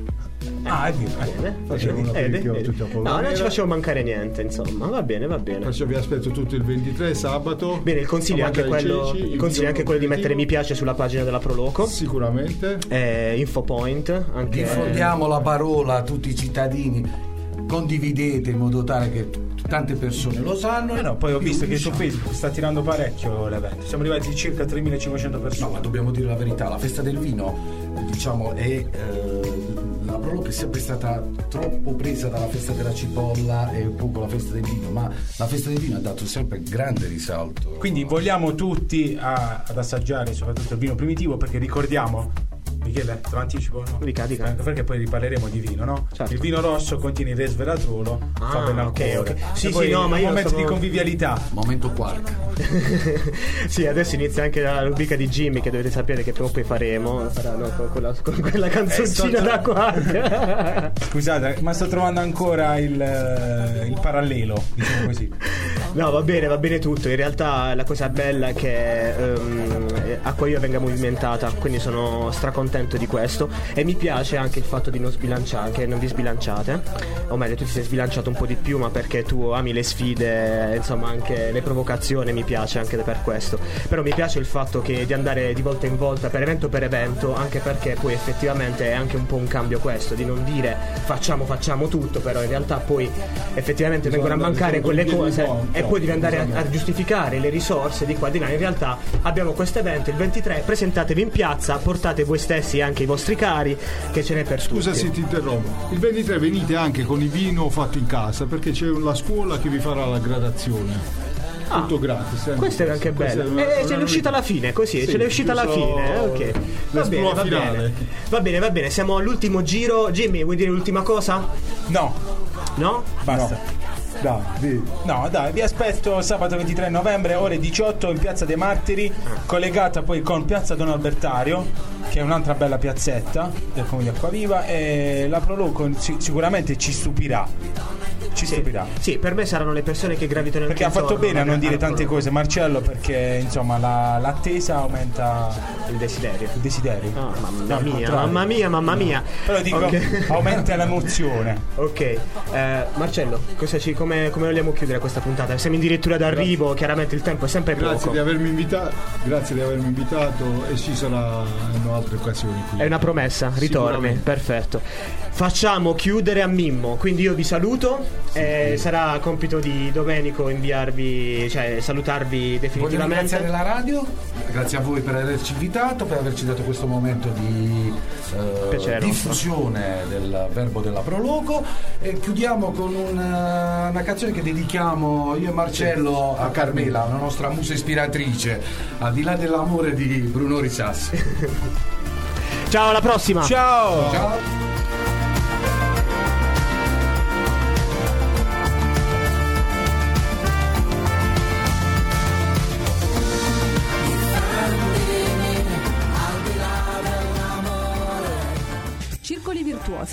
[0.64, 1.20] Ah, è vero.
[1.22, 1.32] eh.
[1.42, 2.64] Bene, Facciamo vedi, un vedi, aperitivo vedi.
[2.66, 4.86] tutti a No, non ci facciamo mancare niente, insomma.
[4.88, 5.60] Va bene, va bene.
[5.60, 7.80] Perciò vi aspetto tutto il 23 sabato.
[7.84, 10.46] Bene, il consiglio è anche quello, ceci, il consiglio è anche quello di mettere mi
[10.46, 11.86] piace sulla pagina della Proloco.
[11.86, 12.78] Sicuramente.
[12.88, 17.04] Eh, Infopoint, anche Diffondiamo la parola a tutti i cittadini,
[17.68, 19.30] condividete in modo tale che
[19.68, 20.96] tante persone lo sanno.
[20.98, 23.86] Eh no, poi ho visto che su Facebook sta tirando parecchio l'evento.
[23.86, 25.72] Siamo arrivati a circa 3500 No, persone.
[25.74, 27.58] ma dobbiamo dire la verità, la festa del vino,
[27.98, 28.88] eh, diciamo, è eh,
[30.34, 34.54] la Proloco è sempre stata troppo presa dalla festa della cipolla e poco la festa
[34.54, 37.76] del vino, ma la festa del vino ha dato sempre grande risalto.
[37.78, 42.32] Quindi vogliamo tutti a- ad assaggiare soprattutto il vino primitivo perché ricordiamo
[42.84, 43.84] Michele, te lo anticipo?
[43.90, 44.00] No?
[44.04, 44.46] Dica, dica.
[44.46, 46.08] Anche perché poi riparleremo di vino, no?
[46.12, 46.34] Certo.
[46.34, 49.32] Il vino rosso contiene resveratrolo, fa Ah, bene al ok, cuore.
[49.32, 49.38] ok.
[49.58, 51.42] Sì, poi sì, no, ma un io momento stavo- di convivialità.
[51.52, 52.32] Momento quark.
[53.68, 56.64] sì, adesso inizia anche la rubrica di Jimmy che dovete sapere che prima o poi
[56.64, 57.30] faremo.
[57.30, 60.92] Faranno con quella, con quella canzoncina sto- da quark.
[61.10, 65.32] Scusate, ma sto trovando ancora il, eh, il parallelo, diciamo così.
[65.94, 67.08] No, va bene, va bene tutto.
[67.10, 73.08] In realtà la cosa bella è che ehm, Acquaio venga movimentata, quindi sono stracontento di
[73.08, 73.50] questo.
[73.74, 76.82] E mi piace anche il fatto di non sbilanciare, che non vi sbilanciate.
[77.30, 79.84] O meglio, tu ti sei sbilanciato un po' di più, ma perché tu ami le
[79.84, 83.60] sfide, insomma, anche le provocazioni, mi piace anche per questo.
[83.88, 86.84] Però mi piace il fatto che di andare di volta in volta, per evento per
[86.84, 90.76] evento, anche perché poi effettivamente è anche un po' un cambio questo, di non dire
[91.04, 93.10] facciamo, facciamo tutto, però in realtà poi
[93.54, 97.50] effettivamente vengono a mancare quelle cose e poi devi andare a, bisogna- a giustificare le
[97.50, 98.50] risorse di qua e di là.
[98.50, 103.04] In realtà abbiamo questo evento il 23, presentatevi in piazza, portate voi stessi e anche
[103.04, 103.78] i vostri cari,
[104.12, 104.76] che ce n'è per tutti.
[104.76, 105.92] Scusa se ti interrompo.
[105.94, 109.70] Il 23 venite anche con il vino fatto in casa perché c'è la scuola che
[109.70, 111.22] vi farà la gradazione.
[111.70, 112.48] Tutto gratis.
[112.48, 112.54] eh.
[112.56, 113.50] Questo è anche Questa bello.
[113.50, 116.14] è una- Eh, ce n'è uscita alla fine, così, Sì, ce n'è uscita alla fine.
[116.16, 116.52] eh, Ok.
[116.92, 117.78] Va bene, va finale.
[117.78, 117.94] bene.
[118.30, 118.90] Va bene, va bene.
[118.92, 120.12] Siamo all'ultimo giro.
[120.12, 121.48] Jimmy, vuoi dire l'ultima cosa?
[121.88, 122.14] No,
[122.76, 123.04] No?
[123.24, 123.60] basta.
[124.24, 124.82] Dai, di.
[125.04, 129.12] No, dai, vi aspetto sabato 23 novembre, ore 18 in Piazza dei Martiri,
[129.46, 131.66] collegata poi con Piazza Don Albertario,
[132.08, 136.94] che è un'altra bella piazzetta del comune di Acquaviva e la Proloco si- sicuramente ci
[136.94, 137.46] stupirà.
[138.34, 138.86] Ci stupirà.
[139.00, 141.78] Sì, per me saranno le persone che gravitano Perché ha fatto bene a non dire
[141.78, 145.50] tante cose Marcello perché insomma la- l'attesa aumenta
[145.90, 146.50] Il desiderio.
[146.54, 147.12] il desiderio.
[147.16, 149.24] Ah, mamma No, mia, mamma mia, mamma mia.
[149.46, 150.26] Però dico Ok.
[150.30, 151.62] aumenta l'emozione.
[151.76, 152.20] Ok, eh,
[152.96, 155.58] Marcello, cosa ci- come, come vogliamo chiudere questa puntata?
[155.58, 158.12] Siamo addirittura d'arrivo, chiaramente il tempo è sempre Grazie poco.
[158.12, 161.46] di avermi invitato, grazie di avermi invitato e ci saranno
[161.94, 162.80] altre occasioni qui.
[162.80, 164.82] È una promessa, ritorni, perfetto.
[165.30, 168.22] Facciamo chiudere a Mimmo, quindi io vi saluto.
[168.34, 173.38] Eh, sarà compito di Domenico inviarvi, cioè salutarvi Voglio definitivamente.
[173.38, 174.06] ringraziare la radio,
[174.52, 177.94] grazie a voi per averci invitato, per averci dato questo momento di
[178.36, 181.64] eh, diffusione del verbo della prologo
[182.00, 187.50] e chiudiamo con una, una canzone che dedichiamo io e Marcello a Carmela, la nostra
[187.50, 188.62] musa ispiratrice,
[189.00, 191.22] al di là dell'amore di Bruno Risassi.
[192.70, 193.44] Ciao, alla prossima.
[193.44, 194.12] Ciao!
[194.12, 194.73] Ciao!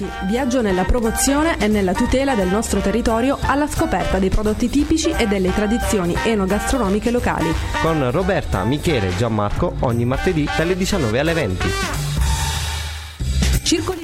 [0.00, 0.08] Virtuosi.
[0.26, 5.26] Viaggio nella promozione e nella tutela del nostro territorio alla scoperta dei prodotti tipici e
[5.26, 7.52] delle tradizioni enogastronomiche locali.
[7.82, 11.68] Con Roberta, Michele e Gianmarco ogni martedì dalle 19 alle 20.
[13.62, 13.99] Circoli